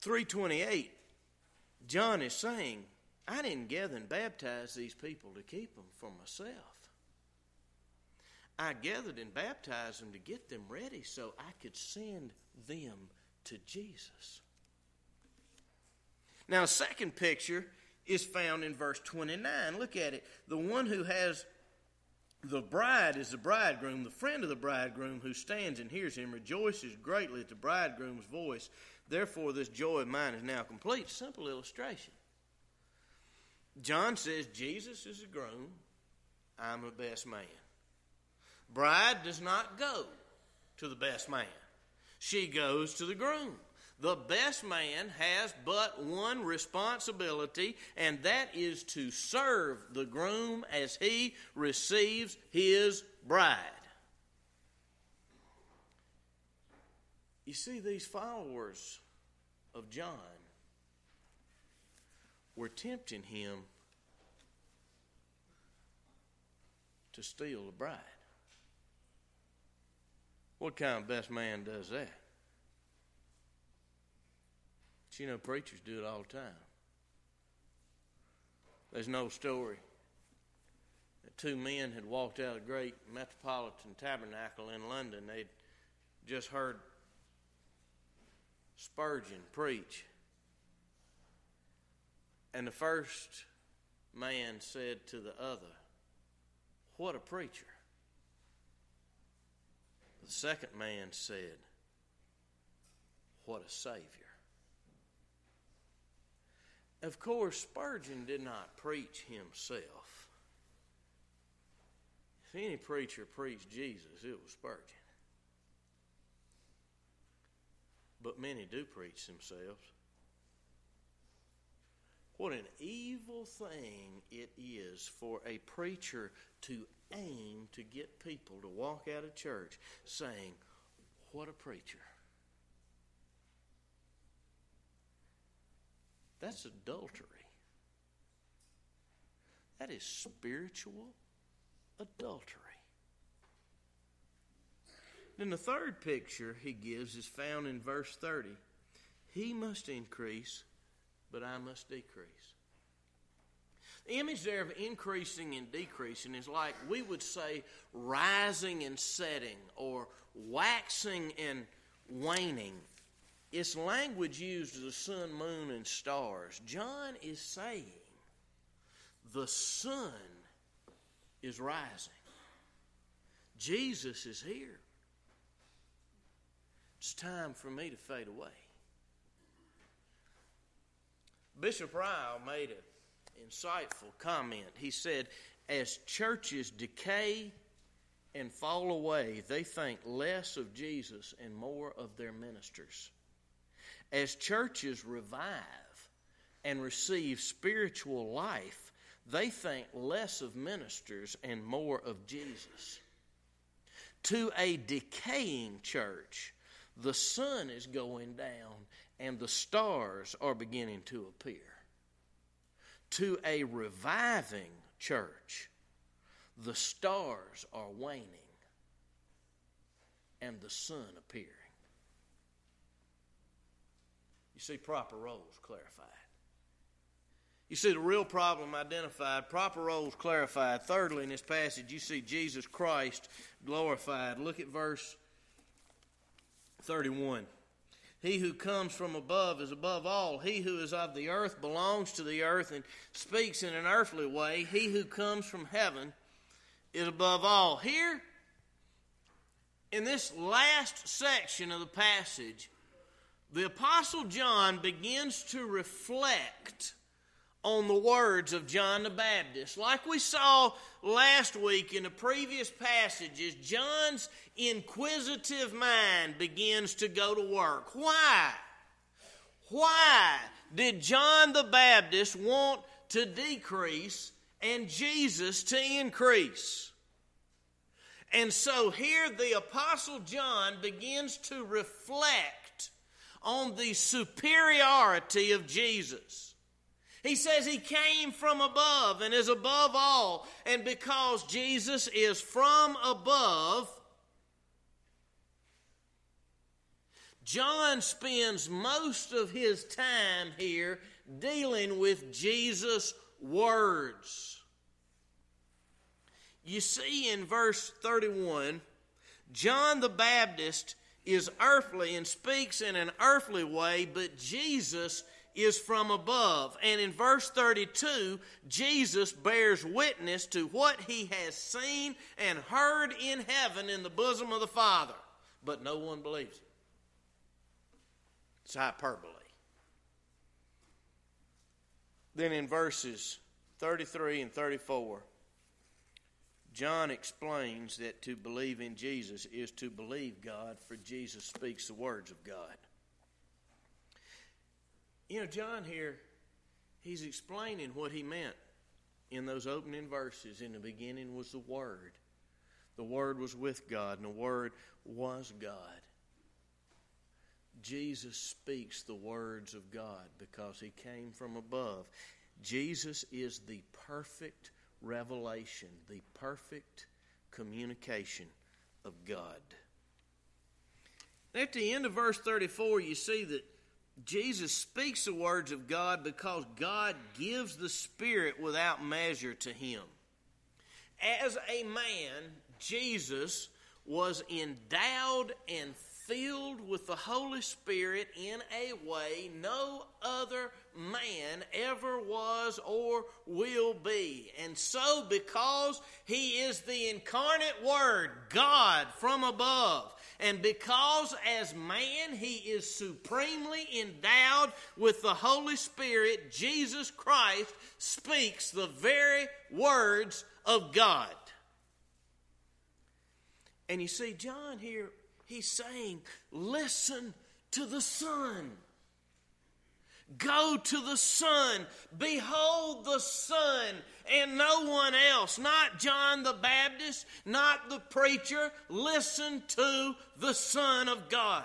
328, 0.00 0.90
John 1.86 2.22
is 2.22 2.32
saying, 2.32 2.84
I 3.28 3.42
didn't 3.42 3.68
gather 3.68 3.96
and 3.96 4.08
baptize 4.08 4.74
these 4.74 4.94
people 4.94 5.30
to 5.34 5.42
keep 5.42 5.74
them 5.74 5.84
for 5.94 6.10
myself. 6.18 6.50
I 8.58 8.74
gathered 8.74 9.18
and 9.18 9.32
baptized 9.32 10.02
them 10.02 10.12
to 10.12 10.18
get 10.18 10.48
them 10.48 10.62
ready 10.68 11.02
so 11.02 11.34
I 11.38 11.52
could 11.60 11.76
send 11.76 12.32
them 12.68 13.08
to 13.44 13.58
Jesus. 13.66 14.40
Now, 16.48 16.64
second 16.64 17.16
picture 17.16 17.66
is 18.06 18.24
found 18.24 18.64
in 18.64 18.74
verse 18.74 19.00
29. 19.04 19.78
Look 19.78 19.96
at 19.96 20.14
it. 20.14 20.24
The 20.48 20.58
one 20.58 20.86
who 20.86 21.04
has 21.04 21.44
the 22.44 22.60
bride 22.60 23.16
is 23.16 23.30
the 23.30 23.38
bridegroom. 23.38 24.04
The 24.04 24.10
friend 24.10 24.42
of 24.42 24.48
the 24.48 24.56
bridegroom 24.56 25.20
who 25.22 25.32
stands 25.32 25.80
and 25.80 25.90
hears 25.90 26.16
him 26.16 26.32
rejoices 26.32 26.96
greatly 26.96 27.40
at 27.40 27.48
the 27.48 27.54
bridegroom's 27.54 28.24
voice. 28.26 28.68
Therefore, 29.08 29.52
this 29.52 29.68
joy 29.68 30.00
of 30.00 30.08
mine 30.08 30.34
is 30.34 30.42
now 30.42 30.62
complete. 30.62 31.08
Simple 31.08 31.48
illustration. 31.48 32.12
John 33.80 34.16
says 34.16 34.46
Jesus 34.46 35.06
is 35.06 35.22
a 35.22 35.26
groom, 35.26 35.70
I'm 36.58 36.84
a 36.84 36.90
best 36.90 37.26
man. 37.26 37.40
Bride 38.72 39.18
does 39.24 39.40
not 39.40 39.78
go 39.78 40.04
to 40.78 40.88
the 40.88 40.96
best 40.96 41.28
man, 41.28 41.44
she 42.18 42.46
goes 42.46 42.94
to 42.94 43.06
the 43.06 43.14
groom. 43.14 43.56
The 44.00 44.16
best 44.16 44.64
man 44.64 45.10
has 45.16 45.54
but 45.64 46.02
one 46.02 46.42
responsibility, 46.42 47.76
and 47.96 48.20
that 48.24 48.48
is 48.52 48.82
to 48.84 49.12
serve 49.12 49.78
the 49.92 50.04
groom 50.04 50.66
as 50.72 50.96
he 50.96 51.36
receives 51.54 52.36
his 52.50 53.04
bride. 53.28 53.58
You 57.44 57.54
see, 57.54 57.78
these 57.78 58.04
followers 58.04 58.98
of 59.72 59.88
John 59.88 60.18
were 62.56 62.68
tempting 62.68 63.22
him 63.22 63.58
to 67.12 67.22
steal 67.22 67.66
the 67.66 67.72
bride. 67.72 67.98
What 70.58 70.76
kind 70.76 70.98
of 70.98 71.08
best 71.08 71.30
man 71.30 71.64
does 71.64 71.88
that? 71.88 72.08
But 75.10 75.20
you 75.20 75.26
know, 75.26 75.38
preachers 75.38 75.80
do 75.84 75.98
it 75.98 76.04
all 76.04 76.22
the 76.22 76.38
time. 76.38 76.56
There's 78.92 79.08
no 79.08 79.28
story 79.28 79.78
that 81.24 81.36
two 81.38 81.56
men 81.56 81.92
had 81.92 82.04
walked 82.04 82.40
out 82.40 82.48
of 82.48 82.54
the 82.54 82.60
great 82.60 82.94
metropolitan 83.12 83.94
tabernacle 83.98 84.70
in 84.70 84.88
London. 84.88 85.24
They'd 85.26 85.48
just 86.26 86.48
heard 86.48 86.76
Spurgeon 88.76 89.40
preach. 89.52 90.04
And 92.54 92.66
the 92.66 92.72
first 92.72 93.44
man 94.14 94.60
said 94.60 95.06
to 95.08 95.20
the 95.20 95.34
other, 95.40 95.72
What 96.96 97.14
a 97.14 97.18
preacher. 97.18 97.66
The 100.24 100.30
second 100.30 100.70
man 100.78 101.08
said, 101.10 101.58
What 103.44 103.64
a 103.66 103.70
Savior. 103.70 104.00
Of 107.02 107.18
course, 107.18 107.58
Spurgeon 107.58 108.24
did 108.26 108.42
not 108.42 108.76
preach 108.76 109.24
himself. 109.28 110.28
If 112.44 112.60
any 112.60 112.76
preacher 112.76 113.24
preached 113.24 113.72
Jesus, 113.72 114.22
it 114.22 114.38
was 114.42 114.52
Spurgeon. 114.52 115.02
but 118.22 118.40
many 118.40 118.66
do 118.70 118.84
preach 118.84 119.26
themselves. 119.26 119.84
What 122.42 122.54
an 122.54 122.66
evil 122.80 123.44
thing 123.44 124.20
it 124.32 124.50
is 124.58 125.08
for 125.20 125.40
a 125.46 125.58
preacher 125.58 126.32
to 126.62 126.88
aim 127.14 127.68
to 127.70 127.84
get 127.84 128.18
people 128.18 128.56
to 128.62 128.66
walk 128.66 129.06
out 129.16 129.22
of 129.22 129.36
church 129.36 129.78
saying, 130.04 130.54
What 131.30 131.48
a 131.48 131.52
preacher. 131.52 132.00
That's 136.40 136.64
adultery. 136.64 137.28
That 139.78 139.92
is 139.92 140.02
spiritual 140.02 141.14
adultery. 142.00 142.58
Then 145.38 145.50
the 145.50 145.56
third 145.56 146.00
picture 146.00 146.56
he 146.60 146.72
gives 146.72 147.14
is 147.14 147.24
found 147.24 147.68
in 147.68 147.80
verse 147.80 148.16
30. 148.16 148.48
He 149.30 149.52
must 149.52 149.88
increase, 149.88 150.64
but 151.32 151.42
I 151.42 151.58
must 151.58 151.88
decrease. 151.88 152.28
The 154.06 154.18
image 154.18 154.42
there 154.42 154.62
of 154.62 154.72
increasing 154.78 155.54
and 155.54 155.70
decreasing 155.70 156.34
is 156.34 156.48
like 156.48 156.74
we 156.88 157.02
would 157.02 157.22
say 157.22 157.64
rising 157.92 158.84
and 158.84 158.98
setting 158.98 159.56
or 159.76 160.08
waxing 160.34 161.32
and 161.38 161.66
waning. 162.08 162.74
It's 163.52 163.76
language 163.76 164.40
used 164.40 164.76
of 164.76 164.82
the 164.82 164.92
sun, 164.92 165.32
moon, 165.32 165.70
and 165.70 165.86
stars. 165.86 166.60
John 166.66 167.14
is 167.22 167.40
saying 167.40 167.84
the 169.32 169.46
sun 169.46 170.12
is 171.42 171.60
rising, 171.60 172.12
Jesus 173.58 174.26
is 174.26 174.40
here. 174.40 174.80
It's 176.98 177.14
time 177.14 177.52
for 177.52 177.68
me 177.68 177.90
to 177.90 177.96
fade 177.96 178.28
away. 178.28 178.61
Bishop 181.60 181.94
Ryle 181.94 182.40
made 182.46 182.70
an 182.70 182.76
insightful 183.48 184.16
comment. 184.18 184.66
He 184.76 184.90
said, 184.90 185.28
As 185.68 185.98
churches 186.06 186.70
decay 186.70 187.52
and 188.34 188.52
fall 188.52 188.90
away, 188.90 189.42
they 189.48 189.62
think 189.62 190.00
less 190.04 190.56
of 190.56 190.74
Jesus 190.74 191.34
and 191.42 191.54
more 191.54 191.92
of 191.96 192.16
their 192.16 192.32
ministers. 192.32 193.10
As 194.10 194.34
churches 194.34 195.04
revive 195.04 195.60
and 196.64 196.82
receive 196.82 197.40
spiritual 197.40 198.32
life, 198.32 198.92
they 199.30 199.48
think 199.48 199.86
less 199.94 200.40
of 200.40 200.56
ministers 200.56 201.36
and 201.42 201.64
more 201.64 202.00
of 202.04 202.26
Jesus. 202.26 203.00
To 204.24 204.50
a 204.56 204.76
decaying 204.76 205.80
church, 205.82 206.54
the 206.96 207.14
sun 207.14 207.70
is 207.70 207.86
going 207.86 208.34
down 208.34 208.86
and 209.22 209.38
the 209.38 209.48
stars 209.48 210.34
are 210.40 210.54
beginning 210.54 211.00
to 211.06 211.28
appear. 211.28 211.62
To 213.10 213.38
a 213.46 213.62
reviving 213.62 214.72
church, 214.98 215.70
the 216.64 216.74
stars 216.74 217.64
are 217.72 217.90
waning 217.96 218.26
and 220.42 220.60
the 220.60 220.68
sun 220.68 221.06
appearing. 221.16 221.46
You 224.56 224.60
see, 224.60 224.76
proper 224.76 225.16
roles 225.16 225.58
clarified. 225.62 226.06
You 227.68 227.76
see 227.76 227.92
the 227.92 228.00
real 228.00 228.24
problem 228.24 228.74
identified, 228.74 229.48
proper 229.48 229.82
roles 229.82 230.16
clarified. 230.16 230.82
Thirdly, 230.82 231.22
in 231.22 231.28
this 231.28 231.42
passage, 231.42 231.92
you 231.92 232.00
see 232.00 232.20
Jesus 232.20 232.66
Christ 232.66 233.28
glorified. 233.64 234.40
Look 234.40 234.58
at 234.58 234.66
verse 234.66 235.16
31. 236.82 237.46
He 238.22 238.38
who 238.38 238.54
comes 238.54 238.92
from 238.92 239.16
above 239.16 239.60
is 239.60 239.72
above 239.72 240.06
all. 240.06 240.38
He 240.38 240.60
who 240.60 240.78
is 240.78 240.92
of 240.92 241.14
the 241.14 241.28
earth 241.28 241.60
belongs 241.60 242.12
to 242.12 242.22
the 242.22 242.44
earth 242.44 242.70
and 242.70 242.84
speaks 243.12 243.64
in 243.64 243.74
an 243.74 243.86
earthly 243.86 244.26
way. 244.26 244.64
He 244.70 244.86
who 244.86 245.04
comes 245.04 245.44
from 245.44 245.64
heaven 245.64 246.12
is 246.94 247.08
above 247.08 247.44
all. 247.44 247.78
Here, 247.78 248.22
in 249.90 250.04
this 250.04 250.32
last 250.36 251.08
section 251.08 251.72
of 251.72 251.80
the 251.80 251.86
passage, 251.86 252.70
the 253.52 253.66
Apostle 253.66 254.24
John 254.24 254.78
begins 254.80 255.42
to 255.50 255.66
reflect 255.66 256.94
on 257.64 257.86
the 257.86 257.94
words 257.94 258.52
of 258.52 258.66
John 258.66 259.04
the 259.04 259.10
Baptist. 259.10 259.78
Like 259.78 260.04
we 260.06 260.18
saw 260.18 260.72
last 261.02 261.54
week 261.54 261.92
in 261.92 262.02
the 262.02 262.10
previous 262.10 262.70
passages, 262.70 263.54
John's 263.54 264.28
inquisitive 264.56 265.72
mind 265.72 266.38
begins 266.38 266.94
to 266.96 267.08
go 267.08 267.34
to 267.34 267.54
work. 267.54 267.94
Why? 267.94 268.50
Why 269.70 270.38
did 270.74 271.00
John 271.00 271.52
the 271.52 271.64
Baptist 271.64 272.36
want 272.36 272.80
to 273.10 273.26
decrease 273.26 274.32
and 274.60 274.88
Jesus 274.88 275.62
to 275.64 275.78
increase? 275.80 276.90
And 278.32 278.52
so 278.52 278.90
here 278.90 279.30
the 279.30 279.52
Apostle 279.58 280.20
John 280.20 280.74
begins 280.82 281.36
to 281.48 281.64
reflect 281.64 282.90
on 283.42 283.76
the 283.76 283.92
superiority 283.92 285.52
of 285.52 285.66
Jesus. 285.66 286.51
He 287.22 287.36
says 287.36 287.64
he 287.64 287.78
came 287.78 288.32
from 288.32 288.60
above 288.60 289.20
and 289.20 289.32
is 289.32 289.48
above 289.48 289.92
all. 289.94 290.46
And 290.66 290.84
because 290.84 291.44
Jesus 291.44 292.08
is 292.08 292.40
from 292.40 292.96
above, 293.04 293.88
John 297.44 298.00
spends 298.00 298.68
most 298.68 299.32
of 299.32 299.50
his 299.50 299.84
time 299.84 300.48
here 300.56 300.98
dealing 301.38 301.98
with 301.98 302.32
Jesus' 302.32 303.14
words. 303.40 304.60
You 306.64 306.80
see 306.80 307.30
in 307.30 307.44
verse 307.44 307.90
31, 308.02 308.80
John 309.52 310.00
the 310.00 310.08
Baptist 310.08 310.94
is 311.24 311.50
earthly 311.60 312.16
and 312.16 312.26
speaks 312.26 312.80
in 312.80 312.96
an 312.96 313.10
earthly 313.20 313.64
way, 313.64 314.08
but 314.12 314.36
Jesus 314.36 315.22
is 315.54 315.78
from 315.78 316.10
above. 316.10 316.76
And 316.82 317.00
in 317.00 317.12
verse 317.12 317.50
32, 317.50 318.38
Jesus 318.68 319.32
bears 319.32 319.84
witness 319.84 320.46
to 320.48 320.66
what 320.68 321.00
he 321.02 321.30
has 321.44 321.54
seen 321.54 322.14
and 322.38 322.58
heard 322.58 323.14
in 323.20 323.44
heaven 323.46 323.88
in 323.88 324.02
the 324.02 324.10
bosom 324.10 324.52
of 324.52 324.60
the 324.60 324.66
Father, 324.66 325.14
but 325.64 325.82
no 325.82 325.98
one 325.98 326.20
believes 326.20 326.56
it. 326.56 326.68
It's 328.64 328.74
hyperbole. 328.74 329.32
Then 332.34 332.52
in 332.52 332.66
verses 332.66 333.38
33 333.78 334.42
and 334.42 334.52
34, 334.52 335.22
John 336.72 337.10
explains 337.10 337.98
that 337.98 338.22
to 338.22 338.34
believe 338.34 338.80
in 338.80 338.94
Jesus 338.96 339.46
is 339.46 339.70
to 339.72 339.90
believe 339.90 340.40
God, 340.40 340.78
for 340.88 340.96
Jesus 340.96 341.44
speaks 341.44 341.88
the 341.88 341.94
words 341.94 342.30
of 342.30 342.42
God. 342.44 342.76
You 345.28 345.40
know, 345.40 345.46
John 345.46 345.84
here, 345.84 346.16
he's 347.00 347.22
explaining 347.22 347.90
what 347.94 348.12
he 348.12 348.22
meant 348.22 348.54
in 349.30 349.46
those 349.46 349.66
opening 349.66 350.08
verses. 350.08 350.60
In 350.60 350.72
the 350.72 350.78
beginning 350.78 351.34
was 351.34 351.52
the 351.52 351.58
Word. 351.58 352.12
The 352.96 353.04
Word 353.04 353.38
was 353.38 353.56
with 353.56 353.88
God, 353.88 354.18
and 354.18 354.26
the 354.26 354.30
Word 354.30 354.72
was 355.04 355.52
God. 355.60 356.00
Jesus 357.82 358.36
speaks 358.36 359.02
the 359.02 359.14
words 359.14 359.74
of 359.74 359.90
God 359.90 360.28
because 360.38 360.78
he 360.78 360.90
came 360.90 361.32
from 361.32 361.56
above. 361.56 362.06
Jesus 362.62 363.24
is 363.32 363.58
the 363.60 363.82
perfect 364.06 364.70
revelation, 365.00 365.88
the 366.08 366.22
perfect 366.34 367.06
communication 367.50 368.46
of 369.04 369.12
God. 369.24 369.60
At 371.54 371.72
the 371.72 371.92
end 371.92 372.06
of 372.06 372.12
verse 372.12 372.38
34, 372.38 373.00
you 373.00 373.14
see 373.14 373.44
that 373.44 373.64
Jesus 374.24 374.72
speaks 374.72 375.24
the 375.24 375.34
words 375.34 375.72
of 375.72 375.88
God 375.88 376.22
because 376.22 376.64
God 376.78 377.16
gives 377.38 377.76
the 377.76 377.88
Spirit 377.88 378.60
without 378.60 379.04
measure 379.04 379.54
to 379.54 379.70
him. 379.70 380.02
As 381.42 381.56
a 381.68 381.84
man, 381.84 382.52
Jesus 382.78 383.68
was 384.04 384.42
endowed 384.50 385.52
and 385.68 385.94
filled 386.26 386.88
with 386.88 387.06
the 387.06 387.16
Holy 387.16 387.60
Spirit 387.60 388.28
in 388.36 388.60
a 388.72 388.92
way 389.08 389.50
no 389.60 390.04
other 390.22 390.70
man 390.96 391.64
ever 391.72 392.20
was 392.20 392.78
or 392.86 393.24
will 393.46 393.94
be. 393.94 394.50
And 394.64 394.76
so, 394.76 395.24
because 395.28 396.00
he 396.24 396.60
is 396.60 396.80
the 396.80 397.10
incarnate 397.10 397.84
Word, 397.84 398.30
God 398.50 399.08
from 399.18 399.44
above, 399.44 400.12
and 400.40 400.60
because 400.62 401.34
as 401.60 401.74
man 401.74 402.34
he 402.34 402.56
is 402.70 402.92
supremely 402.94 403.86
endowed 404.00 404.72
with 404.96 405.22
the 405.22 405.34
Holy 405.34 405.76
Spirit, 405.76 406.50
Jesus 406.50 407.10
Christ 407.10 407.72
speaks 407.98 408.70
the 408.70 408.88
very 408.88 409.46
words 409.70 410.44
of 410.64 410.92
God. 410.92 411.34
And 413.88 414.00
you 414.00 414.08
see, 414.08 414.32
John 414.32 414.78
here, 414.78 415.10
he's 415.44 415.66
saying, 415.66 416.22
listen 416.50 417.34
to 417.72 417.84
the 417.84 418.00
Son. 418.00 418.72
Go 420.38 420.78
to 420.82 421.00
the 421.00 421.16
Son. 421.16 421.86
Behold 422.16 423.04
the 423.04 423.18
Son 423.18 423.94
and 424.30 424.56
no 424.56 424.86
one 424.86 425.14
else. 425.14 425.58
Not 425.58 425.98
John 425.98 426.42
the 426.42 426.52
Baptist, 426.54 427.26
not 427.44 427.88
the 427.88 427.98
preacher. 427.98 428.70
Listen 428.88 429.62
to 429.68 430.14
the 430.38 430.54
Son 430.54 431.08
of 431.08 431.28
God. 431.28 431.64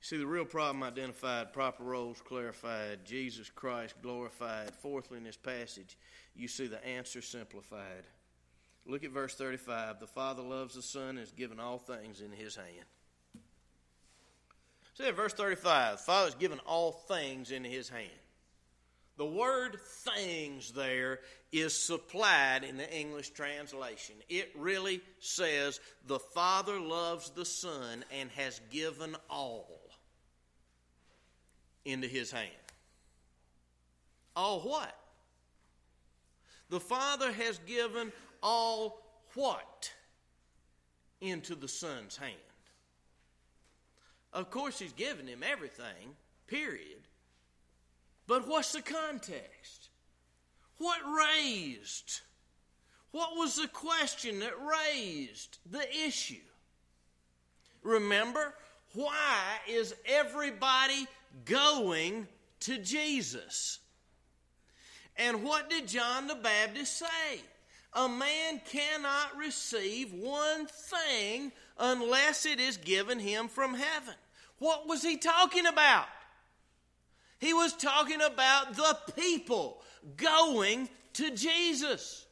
See, 0.00 0.18
the 0.18 0.26
real 0.26 0.44
problem 0.44 0.82
identified, 0.82 1.52
proper 1.52 1.84
roles 1.84 2.20
clarified, 2.20 3.04
Jesus 3.04 3.48
Christ 3.48 3.94
glorified. 4.02 4.74
Fourthly, 4.74 5.18
in 5.18 5.24
this 5.24 5.36
passage, 5.36 5.96
you 6.34 6.48
see 6.48 6.66
the 6.66 6.84
answer 6.84 7.22
simplified. 7.22 8.04
Look 8.84 9.04
at 9.04 9.12
verse 9.12 9.36
35. 9.36 10.00
The 10.00 10.08
Father 10.08 10.42
loves 10.42 10.74
the 10.74 10.82
Son 10.82 11.10
and 11.10 11.18
has 11.20 11.30
given 11.30 11.60
all 11.60 11.78
things 11.78 12.20
in 12.20 12.32
His 12.32 12.56
hand. 12.56 12.86
See 14.94 15.04
that 15.04 15.16
verse 15.16 15.32
35. 15.32 15.98
The 15.98 16.02
Father 16.02 16.26
has 16.26 16.34
given 16.34 16.58
all 16.60 16.92
things 16.92 17.50
in 17.50 17.64
His 17.64 17.88
hand. 17.88 18.10
The 19.16 19.26
word 19.26 19.78
things 19.80 20.72
there 20.72 21.20
is 21.52 21.78
supplied 21.78 22.64
in 22.64 22.78
the 22.78 22.90
English 22.90 23.30
translation. 23.30 24.14
It 24.28 24.50
really 24.56 25.02
says 25.20 25.80
the 26.06 26.18
Father 26.18 26.80
loves 26.80 27.30
the 27.30 27.44
Son 27.44 28.04
and 28.10 28.30
has 28.30 28.60
given 28.70 29.14
all 29.28 29.82
into 31.84 32.08
his 32.08 32.30
hand. 32.30 32.50
All 34.34 34.60
what? 34.60 34.96
The 36.70 36.80
Father 36.80 37.30
has 37.32 37.58
given 37.66 38.12
all 38.42 39.02
what 39.34 39.92
into 41.20 41.54
the 41.54 41.68
Son's 41.68 42.16
hand? 42.16 42.32
Of 44.32 44.50
course, 44.50 44.78
He's 44.78 44.92
given 44.92 45.26
him 45.26 45.42
everything, 45.42 46.16
period. 46.46 47.08
But 48.26 48.46
what's 48.48 48.72
the 48.72 48.82
context? 48.82 49.88
What 50.78 51.00
raised? 51.04 52.20
What 53.10 53.36
was 53.36 53.56
the 53.56 53.68
question 53.68 54.40
that 54.40 54.54
raised 54.58 55.58
the 55.70 55.86
issue? 56.06 56.36
Remember, 57.82 58.54
why 58.94 59.58
is 59.68 59.94
everybody 60.06 61.06
going 61.44 62.28
to 62.60 62.78
Jesus. 62.78 63.80
And 65.16 65.42
what 65.42 65.68
did 65.68 65.88
John 65.88 66.26
the 66.26 66.34
Baptist 66.34 66.98
say? 66.98 67.40
A 67.94 68.08
man 68.08 68.60
cannot 68.70 69.36
receive 69.36 70.12
one 70.14 70.66
thing 70.66 71.52
unless 71.78 72.46
it 72.46 72.60
is 72.60 72.76
given 72.76 73.18
him 73.18 73.48
from 73.48 73.74
heaven. 73.74 74.14
What 74.58 74.88
was 74.88 75.02
he 75.02 75.16
talking 75.16 75.66
about? 75.66 76.06
He 77.38 77.52
was 77.52 77.72
talking 77.72 78.20
about 78.20 78.76
the 78.76 78.96
people 79.16 79.82
going 80.16 80.88
to 81.14 81.30
Jesus. 81.34 82.26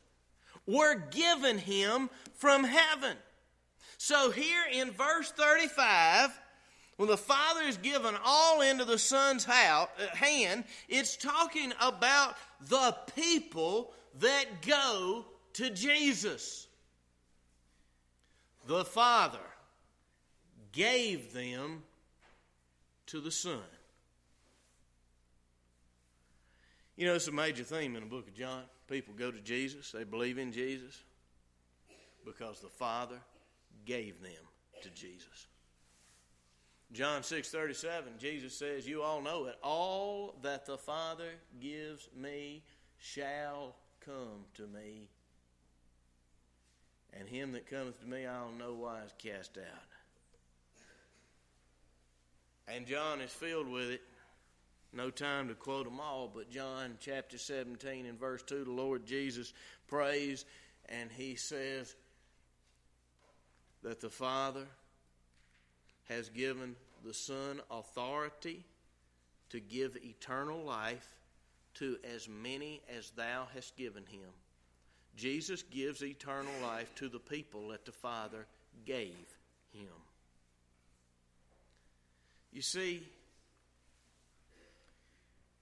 Were 0.66 0.94
given 0.94 1.58
him 1.58 2.10
from 2.34 2.62
heaven. 2.62 3.16
So 3.98 4.30
here 4.30 4.62
in 4.72 4.92
verse 4.92 5.30
35, 5.32 6.38
when 6.96 7.08
the 7.08 7.16
Father 7.16 7.62
is 7.62 7.76
given 7.78 8.14
all 8.24 8.60
into 8.60 8.84
the 8.84 8.98
Son's 8.98 9.46
uh, 9.48 9.86
hand, 10.12 10.64
it's 10.88 11.16
talking 11.16 11.72
about 11.80 12.36
the 12.68 12.94
people 13.16 13.92
that 14.20 14.62
go 14.66 15.24
to 15.54 15.70
Jesus. 15.70 16.66
The 18.70 18.84
Father 18.84 19.40
gave 20.70 21.32
them 21.32 21.82
to 23.06 23.20
the 23.20 23.32
Son. 23.32 23.64
You 26.94 27.06
know, 27.06 27.16
it's 27.16 27.26
a 27.26 27.32
major 27.32 27.64
theme 27.64 27.96
in 27.96 28.04
the 28.04 28.08
book 28.08 28.28
of 28.28 28.34
John. 28.34 28.62
People 28.86 29.12
go 29.14 29.32
to 29.32 29.40
Jesus, 29.40 29.90
they 29.90 30.04
believe 30.04 30.38
in 30.38 30.52
Jesus 30.52 31.02
because 32.24 32.60
the 32.60 32.68
Father 32.68 33.16
gave 33.86 34.22
them 34.22 34.44
to 34.82 34.90
Jesus. 34.90 35.48
John 36.92 37.24
6:37 37.24 38.18
Jesus 38.20 38.56
says, 38.56 38.86
"You 38.86 39.02
all 39.02 39.20
know 39.20 39.46
it. 39.46 39.58
All 39.64 40.38
that 40.42 40.64
the 40.64 40.78
Father 40.78 41.40
gives 41.58 42.08
me 42.12 42.62
shall 42.98 43.74
come 43.98 44.46
to 44.54 44.68
me, 44.68 45.08
and 47.12 47.28
him 47.28 47.52
that 47.52 47.66
cometh 47.66 48.00
to 48.00 48.06
me 48.06 48.26
I'll 48.26 48.52
no 48.52 48.74
wise 48.74 49.12
cast 49.18 49.58
out." 49.58 49.88
And 52.68 52.86
John 52.86 53.20
is 53.20 53.32
filled 53.32 53.68
with 53.68 53.90
it. 53.90 54.02
No 54.92 55.10
time 55.10 55.48
to 55.48 55.54
quote 55.54 55.84
them 55.84 56.00
all, 56.00 56.28
but 56.28 56.50
John 56.50 56.98
chapter 57.00 57.38
17 57.38 58.06
and 58.06 58.18
verse 58.18 58.42
2, 58.42 58.64
the 58.64 58.70
Lord 58.70 59.06
Jesus 59.06 59.52
prays 59.86 60.44
and 60.88 61.10
he 61.12 61.36
says 61.36 61.94
that 63.82 64.00
the 64.00 64.10
Father 64.10 64.66
has 66.08 66.28
given 66.28 66.74
the 67.04 67.14
Son 67.14 67.60
authority 67.70 68.64
to 69.50 69.60
give 69.60 69.96
eternal 69.96 70.62
life 70.64 71.08
to 71.74 71.96
as 72.14 72.28
many 72.28 72.82
as 72.96 73.10
thou 73.10 73.46
hast 73.54 73.76
given 73.76 74.04
him. 74.06 74.28
Jesus 75.16 75.62
gives 75.62 76.02
eternal 76.02 76.52
life 76.62 76.94
to 76.96 77.08
the 77.08 77.18
people 77.18 77.68
that 77.68 77.84
the 77.84 77.92
Father 77.92 78.46
gave 78.84 79.14
him. 79.72 79.88
You 82.52 82.62
see, 82.62 83.02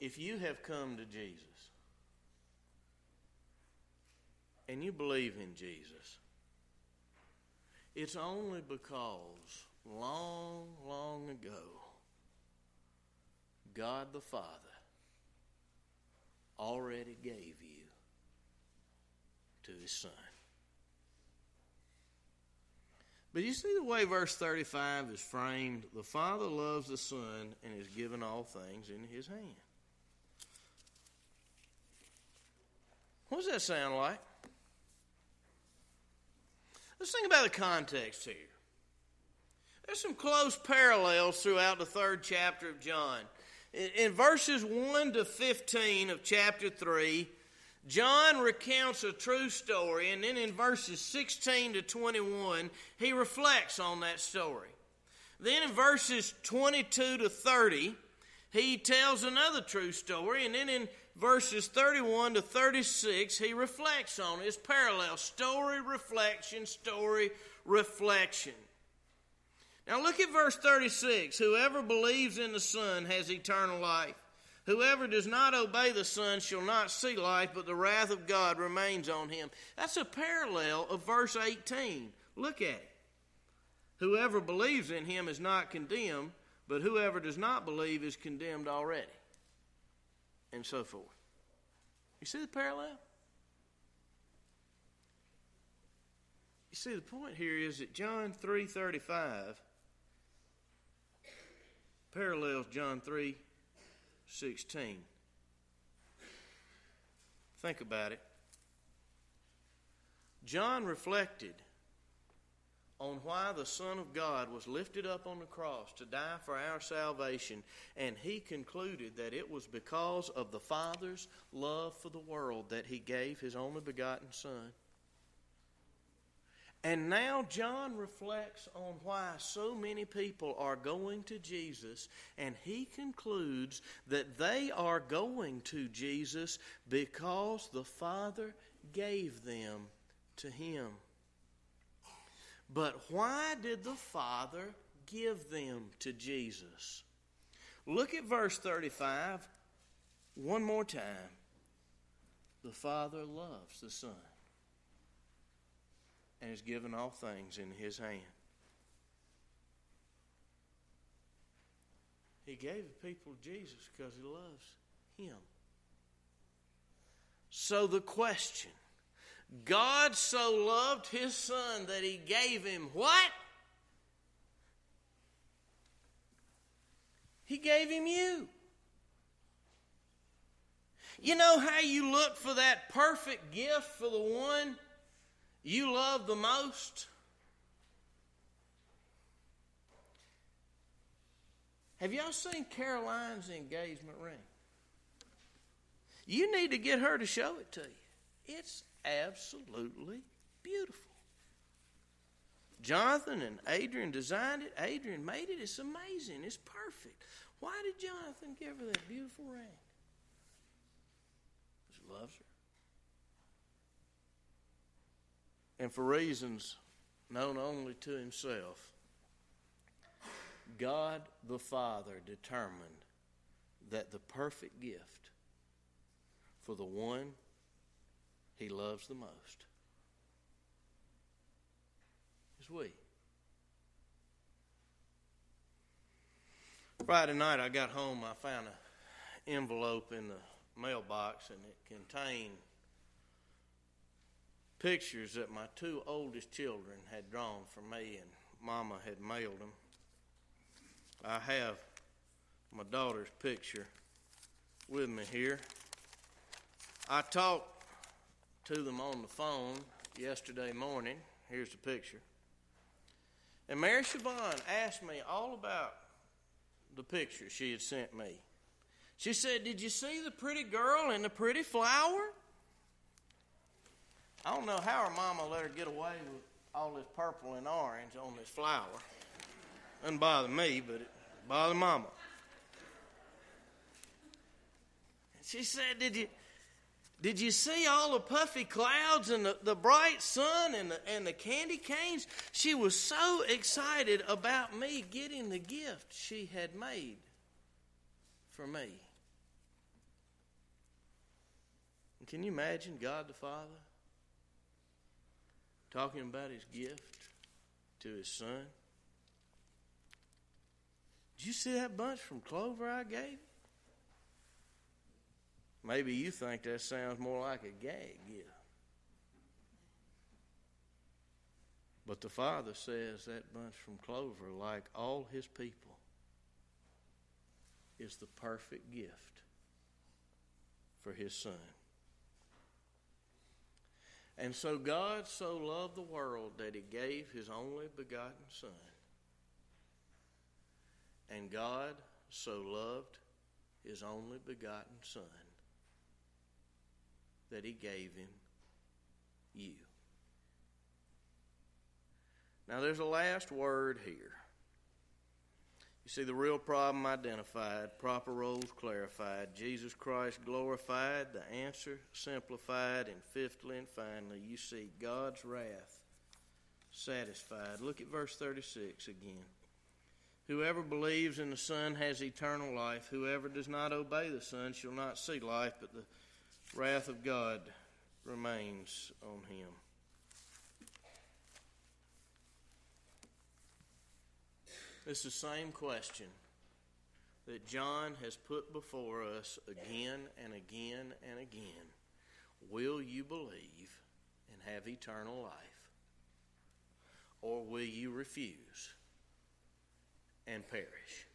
if 0.01 0.19
you 0.19 0.39
have 0.39 0.63
come 0.63 0.97
to 0.97 1.05
Jesus 1.05 1.43
and 4.69 4.83
you 4.83 4.93
believe 4.93 5.35
in 5.41 5.55
Jesus, 5.55 6.19
it's 7.95 8.17
only 8.17 8.61
because 8.61 9.67
long, 9.85 10.69
long 10.87 11.31
ago, 11.31 11.63
God 13.75 14.09
the 14.13 14.21
Father 14.21 14.45
already 16.59 17.17
gave 17.23 17.55
you 17.61 17.85
to 19.69 19.73
His 19.81 19.93
Son. 19.93 20.11
But 23.33 23.43
you 23.43 23.53
see 23.53 23.73
the 23.77 23.85
way 23.85 24.05
verse 24.05 24.35
35 24.35 25.11
is 25.11 25.21
framed? 25.21 25.85
The 25.95 26.03
Father 26.03 26.47
loves 26.47 26.89
the 26.89 26.97
Son 26.97 27.55
and 27.63 27.79
has 27.79 27.87
given 27.89 28.23
all 28.23 28.43
things 28.43 28.89
in 28.89 29.07
His 29.15 29.27
hand. 29.27 29.55
What 33.29 33.43
does 33.43 33.53
that 33.53 33.63
sound 33.63 33.97
like? 33.97 34.19
Let's 36.99 37.13
think 37.13 37.27
about 37.27 37.45
the 37.45 37.51
context 37.51 38.25
here. 38.25 38.35
There's 39.87 40.01
some 40.01 40.15
close 40.15 40.57
parallels 40.57 41.43
throughout 41.43 41.79
the 41.79 41.87
third 41.87 42.23
chapter 42.23 42.71
of 42.71 42.81
John. 42.81 43.21
In 43.73 44.13
verses 44.13 44.65
1 44.65 45.13
to 45.13 45.25
15 45.25 46.11
of 46.11 46.23
chapter 46.23 46.71
3, 46.71 47.29
John 47.89 48.39
recounts 48.39 49.03
a 49.03 49.13
true 49.13 49.49
story, 49.49 50.11
and 50.11 50.23
then 50.23 50.37
in 50.37 50.53
verses 50.53 51.01
16 51.01 51.73
to 51.73 51.83
21, 51.83 52.71
he 52.99 53.13
reflects 53.13 53.81
on 53.81 54.01
that 54.01 54.21
story. 54.21 54.69
Then 55.41 55.63
in 55.63 55.71
verses 55.73 56.35
22 56.43 57.19
to 57.19 57.29
30, 57.31 57.95
he 58.51 58.77
tells 58.77 59.25
another 59.25 59.63
true 59.63 59.93
story, 59.93 60.45
and 60.45 60.55
then 60.55 60.69
in 60.69 60.87
verses 61.17 61.69
31 61.69 62.35
to 62.35 62.43
36, 62.43 63.39
he 63.39 63.55
reflects 63.55 64.19
on 64.19 64.41
his 64.41 64.59
parallel 64.59 65.17
story, 65.17 65.81
reflection, 65.81 66.67
story, 66.67 67.31
reflection. 67.65 68.53
Now 69.87 70.03
look 70.03 70.21
at 70.21 70.31
verse 70.31 70.57
36. 70.57 71.39
Whoever 71.39 71.81
believes 71.81 72.37
in 72.37 72.53
the 72.53 72.61
Son 72.61 73.07
has 73.07 73.31
eternal 73.31 73.81
life. 73.81 74.28
Whoever 74.69 75.07
does 75.07 75.27
not 75.27 75.55
obey 75.55 75.93
the 75.93 76.05
Son 76.05 76.41
shall 76.41 76.61
not 76.61 76.91
see 76.91 77.17
life, 77.17 77.53
but 77.55 77.65
the 77.65 77.75
wrath 77.75 78.11
of 78.11 78.27
God 78.27 78.59
remains 78.59 79.09
on 79.09 79.31
him. 79.31 79.51
That's 79.79 79.97
a 79.97 80.05
parallel 80.05 80.87
of 80.91 81.07
verse 81.07 81.37
18. 81.37 82.13
Look 82.37 82.61
at 82.61 82.69
it. 82.69 82.91
Whoever 83.97 84.43
believes 84.43 84.91
in 84.91 85.07
him 85.07 85.27
is 85.27 85.41
not 85.41 85.71
condemned, 85.71 86.33
but 86.69 86.83
whoever 86.83 87.19
does 87.19 87.39
not 87.39 87.65
believe 87.65 88.05
is 88.05 88.15
condemned 88.15 88.69
already. 88.69 89.07
And 90.53 90.67
so 90.67 90.85
forth. 90.85 91.07
You 92.21 92.27
see 92.27 92.43
the 92.43 92.47
parallel? 92.47 92.99
You 96.71 96.77
see 96.77 96.95
the 96.95 97.01
point 97.01 97.37
here 97.37 97.57
is 97.57 97.79
that 97.79 97.95
John 97.95 98.35
3:35 98.35 99.57
parallels 102.13 102.67
John 102.71 103.01
3 103.01 103.35
16. 104.29 104.99
Think 107.61 107.81
about 107.81 108.13
it. 108.13 108.21
John 110.45 110.85
reflected 110.85 111.55
on 113.01 113.21
why 113.23 113.53
the 113.57 113.67
Son 113.67 113.99
of 113.99 114.13
God 114.13 114.53
was 114.53 114.67
lifted 114.67 115.07
up 115.07 115.27
on 115.27 115.39
the 115.39 115.45
cross 115.45 115.93
to 115.97 116.05
die 116.05 116.37
for 116.45 116.57
our 116.57 116.81
salvation, 116.81 117.63
and 117.97 118.17
he 118.21 118.41
concluded 118.41 119.17
that 119.17 119.35
it 119.35 119.49
was 119.49 119.67
because 119.67 120.31
of 120.31 120.51
the 120.51 120.59
Father's 120.59 121.29
love 121.53 121.97
for 121.97 122.09
the 122.09 122.19
world 122.19 122.71
that 122.71 122.87
he 122.87 122.99
gave 122.99 123.39
his 123.39 123.55
only 123.55 123.81
begotten 123.81 124.29
Son. 124.31 124.73
And 126.85 127.11
now 127.11 127.45
John 127.49 127.97
reflects 127.97 128.69
on 128.75 128.95
why 129.03 129.33
so 129.39 129.75
many 129.75 130.05
people 130.05 130.55
are 130.59 130.77
going 130.77 131.25
to 131.25 131.39
Jesus, 131.39 132.09
and 132.37 132.55
he 132.63 132.85
concludes 132.85 133.83
that 134.07 134.39
they 134.39 134.71
are 134.71 135.01
going 135.01 135.61
to 135.63 135.89
Jesus 135.89 136.59
because 136.89 137.69
the 137.73 137.83
Father 137.83 138.55
gave 138.93 139.45
them 139.45 139.87
to 140.37 140.51
him. 140.51 140.87
But 142.73 143.01
why 143.11 143.57
did 143.61 143.83
the 143.83 143.95
Father 143.95 144.75
give 145.07 145.51
them 145.51 145.87
to 146.01 146.13
Jesus? 146.13 147.03
Look 147.87 148.15
at 148.15 148.25
verse 148.25 148.57
35 148.59 149.41
one 150.35 150.63
more 150.63 150.85
time. 150.85 151.33
The 152.63 152.71
Father 152.71 153.25
loves 153.25 153.81
the 153.81 153.91
Son 153.91 154.28
and 156.41 156.51
has 156.51 156.63
given 156.63 156.95
all 156.95 157.11
things 157.11 157.59
in 157.59 157.71
His 157.77 157.99
hand. 157.99 158.21
He 162.45 162.55
gave 162.55 162.85
the 162.85 163.07
people 163.09 163.35
Jesus 163.43 163.91
because 163.97 164.15
He 164.15 164.23
loves 164.23 164.75
Him. 165.17 165.37
So 167.51 167.87
the 167.87 168.01
question 168.01 168.71
God 169.65 170.15
so 170.15 170.65
loved 170.67 171.07
his 171.07 171.35
son 171.35 171.87
that 171.87 172.03
he 172.03 172.21
gave 172.25 172.65
him 172.65 172.91
what? 172.93 173.31
He 177.45 177.57
gave 177.57 177.91
him 177.91 178.07
you. 178.07 178.47
You 181.21 181.35
know 181.35 181.59
how 181.59 181.81
you 181.81 182.13
look 182.13 182.37
for 182.37 182.55
that 182.55 182.91
perfect 182.91 183.53
gift 183.53 183.85
for 183.99 184.11
the 184.11 184.21
one 184.21 184.77
you 185.71 185.93
love 185.93 186.27
the 186.27 186.37
most? 186.37 187.09
Have 192.01 192.13
y'all 192.13 192.33
seen 192.33 192.65
Caroline's 192.65 193.51
engagement 193.51 194.17
ring? 194.23 194.35
You 196.27 196.55
need 196.55 196.71
to 196.71 196.79
get 196.79 197.01
her 197.01 197.19
to 197.19 197.27
show 197.27 197.59
it 197.59 197.73
to 197.73 197.81
you. 197.81 198.57
It's 198.59 198.85
absolutely 199.05 200.21
beautiful. 200.63 200.95
Jonathan 202.81 203.43
and 203.43 203.59
Adrian 203.67 204.11
designed 204.11 204.63
it. 204.63 204.73
Adrian 204.79 205.25
made 205.25 205.49
it. 205.49 205.59
It's 205.61 205.79
amazing. 205.79 206.45
It's 206.45 206.59
perfect. 206.59 207.23
Why 207.61 207.73
did 207.83 208.01
Jonathan 208.01 208.57
give 208.59 208.79
her 208.79 208.87
that 208.87 209.09
beautiful 209.09 209.47
ring? 209.47 209.77
Because 211.87 212.01
he 212.01 212.13
loves 212.13 212.33
her. 212.39 212.48
And 215.79 215.93
for 215.93 216.05
reasons 216.05 216.77
known 217.31 217.57
only 217.57 217.95
to 217.95 218.11
himself, 218.11 218.97
God 220.77 221.23
the 221.47 221.59
Father 221.59 222.21
determined 222.25 223.05
that 223.91 224.11
the 224.11 224.19
perfect 224.19 224.81
gift 224.81 225.31
for 226.65 226.75
the 226.75 226.85
one 226.85 227.33
he 228.57 228.69
loves 228.69 229.07
the 229.07 229.15
most 229.15 229.65
is 232.61 232.69
we. 232.69 232.91
Friday 237.07 237.33
night 237.33 237.61
I 237.61 237.69
got 237.69 237.91
home, 237.91 238.23
I 238.25 238.35
found 238.35 238.67
an 238.67 239.55
envelope 239.55 240.13
in 240.13 240.29
the 240.29 240.81
mailbox 240.81 241.51
and 241.51 241.59
it 241.65 241.77
contained 241.87 242.59
pictures 244.79 245.35
that 245.35 245.51
my 245.51 245.67
two 245.75 246.03
oldest 246.07 246.53
children 246.53 246.97
had 247.11 247.31
drawn 247.31 247.63
for 247.69 247.81
me 247.81 248.19
and 248.21 248.31
mama 248.63 248.97
had 249.05 249.21
mailed 249.21 249.59
them. 249.59 249.73
I 251.25 251.39
have 251.41 251.77
my 252.77 252.85
daughter's 252.91 253.29
picture 253.43 253.87
with 254.89 255.09
me 255.09 255.25
here. 255.33 255.59
I 257.09 257.23
talked 257.23 257.85
to 258.67 258.83
them 258.83 259.01
on 259.01 259.23
the 259.23 259.29
phone 259.29 259.75
yesterday 260.19 260.73
morning. 260.73 261.17
Here's 261.51 261.71
the 261.71 261.79
picture. 261.79 262.21
And 263.69 263.81
Mary 263.81 264.03
Siobhan 264.03 264.61
asked 264.85 265.03
me 265.03 265.21
all 265.29 265.55
about 265.55 265.95
the 266.97 267.03
picture 267.03 267.51
she 267.51 267.73
had 267.73 267.83
sent 267.83 268.17
me. 268.17 268.41
She 269.17 269.33
said, 269.33 269.65
Did 269.65 269.81
you 269.81 269.89
see 269.89 270.21
the 270.25 270.31
pretty 270.31 270.63
girl 270.63 271.11
and 271.11 271.25
the 271.25 271.31
pretty 271.31 271.63
flower? 271.63 272.21
I 274.45 274.55
don't 274.55 274.67
know 274.67 274.81
how 274.81 275.05
her 275.05 275.15
mama 275.15 275.47
let 275.51 275.63
her 275.63 275.69
get 275.69 275.87
away 275.87 276.13
with 276.33 276.43
all 276.75 276.95
this 276.95 277.07
purple 277.17 277.55
and 277.55 277.67
orange 277.67 278.13
on 278.21 278.35
this 278.39 278.49
flower. 278.49 278.85
Doesn't 280.03 280.19
bother 280.19 280.49
me, 280.49 280.81
but 280.85 280.97
it 280.97 281.11
bothered 281.49 281.77
mama. 281.77 282.07
And 285.37 285.47
she 285.47 285.63
said, 285.63 285.99
Did 285.99 286.17
you 286.17 286.29
did 287.21 287.41
you 287.41 287.51
see 287.51 287.87
all 287.89 288.13
the 288.13 288.21
puffy 288.21 288.63
clouds 288.63 289.31
and 289.31 289.45
the, 289.45 289.57
the 289.65 289.75
bright 289.75 290.23
sun 290.23 290.77
and 290.77 290.93
the, 290.93 291.01
and 291.09 291.27
the 291.27 291.33
candy 291.33 291.77
canes? 291.77 292.29
She 292.53 292.77
was 292.77 292.99
so 292.99 293.43
excited 293.49 294.23
about 294.29 294.79
me 294.79 295.05
getting 295.11 295.49
the 295.51 295.59
gift 295.59 296.15
she 296.15 296.49
had 296.55 296.77
made 296.77 297.17
for 298.53 298.69
me. 298.69 299.01
Can 302.29 302.45
you 302.45 302.53
imagine 302.53 302.99
God 303.01 303.27
the 303.27 303.35
Father 303.35 303.67
talking 305.91 306.23
about 306.23 306.51
his 306.51 306.65
gift 306.73 307.03
to 308.01 308.15
his 308.15 308.29
son? 308.29 308.67
Did 311.39 311.47
you 311.47 311.53
see 311.53 311.75
that 311.75 311.97
bunch 311.97 312.21
from 312.21 312.41
clover 312.41 312.89
I 312.89 313.05
gave? 313.05 313.39
Maybe 315.85 316.15
you 316.15 316.31
think 316.31 316.63
that 316.63 316.81
sounds 316.81 317.19
more 317.19 317.41
like 317.41 317.63
a 317.63 317.85
gag 317.85 318.19
gift. 318.27 318.49
But 322.07 322.21
the 322.23 322.29
Father 322.29 322.73
says 322.75 323.27
that 323.27 323.53
bunch 323.53 323.75
from 323.75 323.99
clover, 323.99 324.51
like 324.59 324.85
all 324.95 325.29
his 325.31 325.47
people, 325.47 325.99
is 327.99 328.17
the 328.17 328.27
perfect 328.27 328.91
gift 328.91 329.43
for 331.03 331.13
his 331.13 331.35
Son. 331.35 331.53
And 334.39 334.55
so 334.55 334.79
God 334.79 335.27
so 335.27 335.57
loved 335.57 335.97
the 335.97 336.03
world 336.03 336.53
that 336.59 336.75
he 336.75 336.83
gave 336.93 337.27
his 337.33 337.51
only 337.51 337.87
begotten 337.97 338.47
Son. 338.49 338.71
And 341.29 341.51
God 341.51 341.95
so 342.31 342.63
loved 342.65 343.19
his 343.85 344.03
only 344.03 344.39
begotten 344.47 344.97
Son 345.03 345.23
that 347.51 347.65
he 347.65 347.73
gave 347.73 348.15
him 348.15 348.29
you. 349.55 349.73
Now, 352.69 352.81
there's 352.81 352.99
a 352.99 353.05
last 353.05 353.51
word 353.51 353.99
here. 354.05 354.38
You 356.09 356.13
see, 356.13 356.25
the 356.25 356.33
real 356.33 356.57
problem 356.57 357.05
identified, 357.05 357.99
proper 357.99 358.33
roles 358.33 358.73
clarified, 358.75 359.49
Jesus 359.55 359.93
Christ 359.93 360.39
glorified, 360.43 361.27
the 361.35 361.43
answer 361.55 362.01
simplified, 362.15 363.09
and 363.09 363.23
fifthly 363.35 363.77
and 363.77 363.87
finally, 363.87 364.41
you 364.43 364.57
see 364.57 364.89
God's 365.03 365.45
wrath 365.45 366.01
satisfied. 366.93 367.83
Look 367.83 368.01
at 368.01 368.11
verse 368.11 368.35
36 368.37 369.09
again. 369.09 369.45
Whoever 370.47 370.81
believes 370.81 371.41
in 371.41 371.51
the 371.51 371.59
Son 371.59 371.95
has 371.97 372.23
eternal 372.23 372.75
life. 372.75 373.09
Whoever 373.11 373.51
does 373.51 373.69
not 373.69 373.93
obey 373.93 374.31
the 374.31 374.41
Son 374.41 374.73
shall 374.73 374.93
not 374.93 375.19
see 375.19 375.41
life, 375.41 375.75
but 375.79 375.93
the 375.93 376.05
wrath 376.75 377.09
of 377.09 377.23
God 377.23 377.61
remains 378.25 379.13
on 379.23 379.43
him. 379.55 379.69
It's 385.09 385.23
the 385.23 385.31
same 385.31 385.73
question 385.73 386.27
that 387.47 387.67
John 387.67 388.13
has 388.23 388.37
put 388.37 388.75
before 388.75 389.25
us 389.25 389.59
again 389.67 390.21
and 390.45 390.53
again 390.53 391.15
and 391.31 391.41
again. 391.41 391.89
Will 392.71 393.01
you 393.01 393.25
believe 393.25 393.89
and 394.53 394.75
have 394.75 394.87
eternal 394.87 395.41
life? 395.41 395.53
Or 397.41 397.65
will 397.65 397.81
you 397.81 398.11
refuse 398.11 398.91
and 400.47 400.63
perish? 400.69 401.27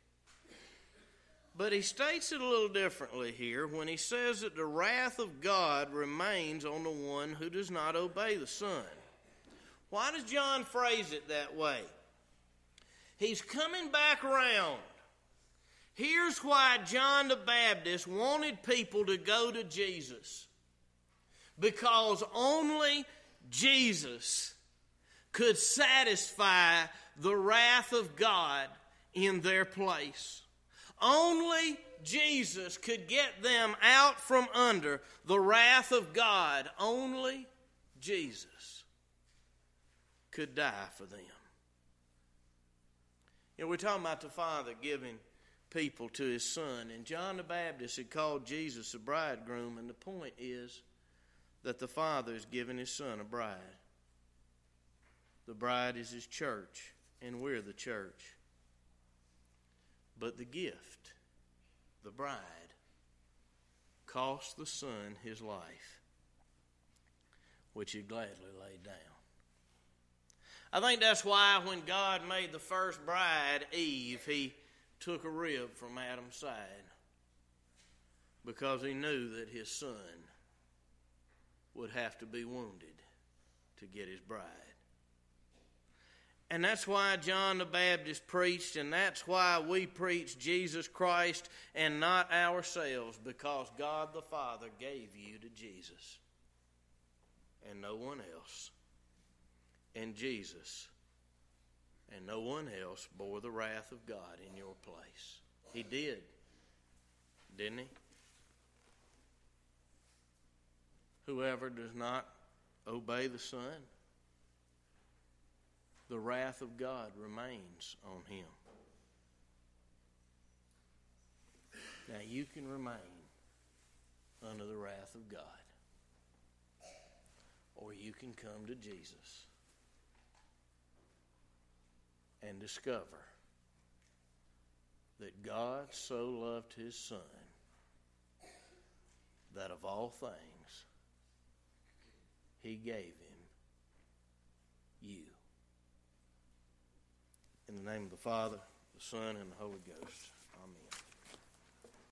But 1.58 1.74
he 1.74 1.82
states 1.82 2.32
it 2.32 2.42
a 2.42 2.48
little 2.48 2.70
differently 2.70 3.32
here 3.32 3.66
when 3.66 3.88
he 3.88 3.98
says 3.98 4.42
that 4.42 4.56
the 4.56 4.66
wrath 4.66 5.18
of 5.18 5.42
God 5.42 5.92
remains 5.92 6.64
on 6.64 6.84
the 6.84 6.92
one 6.92 7.34
who 7.34 7.50
does 7.50 7.72
not 7.72 7.96
obey 7.96 8.38
the 8.38 8.46
Son. 8.46 8.86
Why 9.90 10.12
does 10.12 10.26
John 10.26 10.64
phrase 10.64 11.12
it 11.12 11.28
that 11.30 11.56
way? 11.56 11.80
He's 13.24 13.42
coming 13.42 13.90
back 13.90 14.26
around. 14.26 14.80
Here's 15.94 16.40
why 16.40 16.80
John 16.86 17.30
the 17.30 17.38
Baptist 17.38 18.06
wanted 18.06 18.62
people 18.64 19.06
to 19.06 19.16
go 19.16 19.50
to 19.50 19.64
Jesus. 19.64 20.48
Because 21.58 22.22
only 22.36 23.06
Jesus 23.50 24.54
could 25.32 25.58
satisfy 25.58 26.82
the 27.18 27.34
wrath 27.34 27.94
of 27.94 28.18
God 28.18 28.68
in 29.14 29.40
their 29.40 29.64
place. 29.64 30.42
Only 31.02 31.78
Jesus 32.04 32.78
could 32.78 33.08
get 33.08 33.42
them 33.42 33.74
out 33.82 34.20
from 34.20 34.48
under 34.54 35.00
the 35.26 35.40
wrath 35.40 35.94
of 35.94 36.12
God. 36.12 36.70
Only 36.78 37.48
Jesus 38.02 38.84
could 40.32 40.56
die 40.56 40.90
for 40.98 41.06
them. 41.06 41.22
You 43.58 43.63
know, 43.63 43.70
we're 43.70 43.78
talking 43.78 44.02
about 44.02 44.22
the 44.22 44.30
Father 44.30 44.74
giving 44.82 45.18
people 45.70 46.10
to 46.10 46.24
his 46.24 46.44
Son, 46.44 46.89
and 46.94 47.06
John 47.06 47.38
the 47.38 47.44
Baptist 47.44 47.98
had 47.98 48.10
called 48.10 48.46
Jesus 48.46 48.94
a 48.94 49.00
bridegroom, 49.00 49.78
and 49.78 49.89
the 49.89 49.94
point 49.94 50.34
is 50.38 50.82
that 51.63 51.80
the 51.80 51.88
Father 51.88 52.34
is 52.34 52.46
giving 52.46 52.78
his 52.78 52.92
Son 52.92 53.20
a 53.20 53.24
bride. 53.24 53.58
The 55.48 55.54
bride 55.54 55.98
is 55.98 56.10
his 56.10 56.26
church, 56.26 56.94
and 57.22 57.42
we're 57.42 57.62
the 57.62 57.74
church. 57.74 58.38
But 60.20 60.38
the 60.38 60.46
gift, 60.46 61.13
the 62.04 62.12
bride, 62.12 62.39
cost 64.06 64.58
the 64.58 64.66
Son 64.66 65.18
his 65.24 65.42
life, 65.42 66.02
which 67.74 67.92
he 67.92 68.02
gladly 68.02 68.52
laid 68.60 68.84
down. 68.84 69.12
I 70.76 70.80
think 70.80 71.02
that's 71.02 71.24
why 71.24 71.62
when 71.64 71.82
God 71.86 72.28
made 72.28 72.52
the 72.52 72.58
first 72.58 73.06
bride, 73.06 73.68
Eve, 73.72 74.26
he 74.26 74.56
took 75.00 75.24
a 75.24 75.30
rib 75.30 75.76
from 75.76 76.00
Adam's 76.00 76.36
side 76.36 76.58
because 78.44 78.82
he 78.82 78.96
knew 78.96 79.30
that 79.36 79.50
his 79.50 79.70
son 79.70 79.94
would 81.76 81.92
have 81.92 82.18
to 82.18 82.26
be 82.26 82.44
wounded 82.44 82.96
to 83.78 83.86
get 83.86 84.08
his 84.08 84.20
bride. 84.20 84.42
And 86.50 86.66
that's 86.66 86.88
why 86.88 87.18
John 87.18 87.60
the 87.60 87.66
Baptist 87.66 88.26
preached, 88.26 88.76
and 88.76 88.92
that's 88.92 89.28
why 89.28 89.60
we 89.60 89.86
preach 89.86 90.40
Jesus 90.40 90.88
Christ 90.88 91.50
and 91.76 92.00
not 92.00 92.32
ourselves, 92.32 93.20
because 93.24 93.72
God 93.78 94.10
the 94.12 94.24
Father 94.24 94.68
gave 94.80 95.16
you 95.16 95.38
to 95.38 95.50
Jesus 95.50 96.18
and 97.70 97.80
no 97.80 97.96
one 97.96 98.22
else. 98.36 98.72
And 99.96 100.16
Jesus 100.16 100.88
and 102.16 102.26
no 102.28 102.42
one 102.42 102.70
else 102.82 103.08
bore 103.18 103.42
the 103.42 103.52
wrath 103.52 103.92
of 103.92 104.06
God 104.06 104.38
in 104.48 104.56
your 104.58 104.76
place. 104.84 105.40
He 105.74 105.84
did, 105.84 106.20
didn't 107.58 107.80
he? 107.80 107.88
Whoever 111.26 111.70
does 111.70 111.96
not 111.96 112.28
obey 112.88 113.28
the 113.28 113.40
Son, 113.40 113.82
the 116.10 116.20
wrath 116.20 116.62
of 116.62 116.78
God 116.78 117.12
remains 117.18 117.96
on 118.06 118.22
him. 118.30 118.46
Now 122.10 122.20
you 122.28 122.46
can 122.46 122.68
remain 122.68 122.94
under 124.48 124.66
the 124.66 124.76
wrath 124.76 125.16
of 125.16 125.30
God, 125.32 125.42
or 127.76 127.94
you 127.94 128.12
can 128.12 128.34
come 128.34 128.68
to 128.68 128.76
Jesus 128.76 129.46
and 132.48 132.60
discover 132.60 133.26
that 135.20 135.44
God 135.44 135.88
so 135.92 136.30
loved 136.30 136.74
his 136.74 136.96
Son 136.96 137.20
that 139.56 139.72
of 139.72 139.86
all 139.86 140.10
things 140.10 140.86
he 142.62 142.76
gave 142.76 142.96
him 142.96 143.44
you. 145.02 145.24
In 147.70 147.84
the 147.84 147.92
name 147.92 148.04
of 148.06 148.12
the 148.12 148.18
Father, 148.18 148.60
the 148.96 149.02
Son, 149.02 149.36
and 149.40 149.52
the 149.52 149.56
Holy 149.58 149.80
Ghost. 149.88 150.33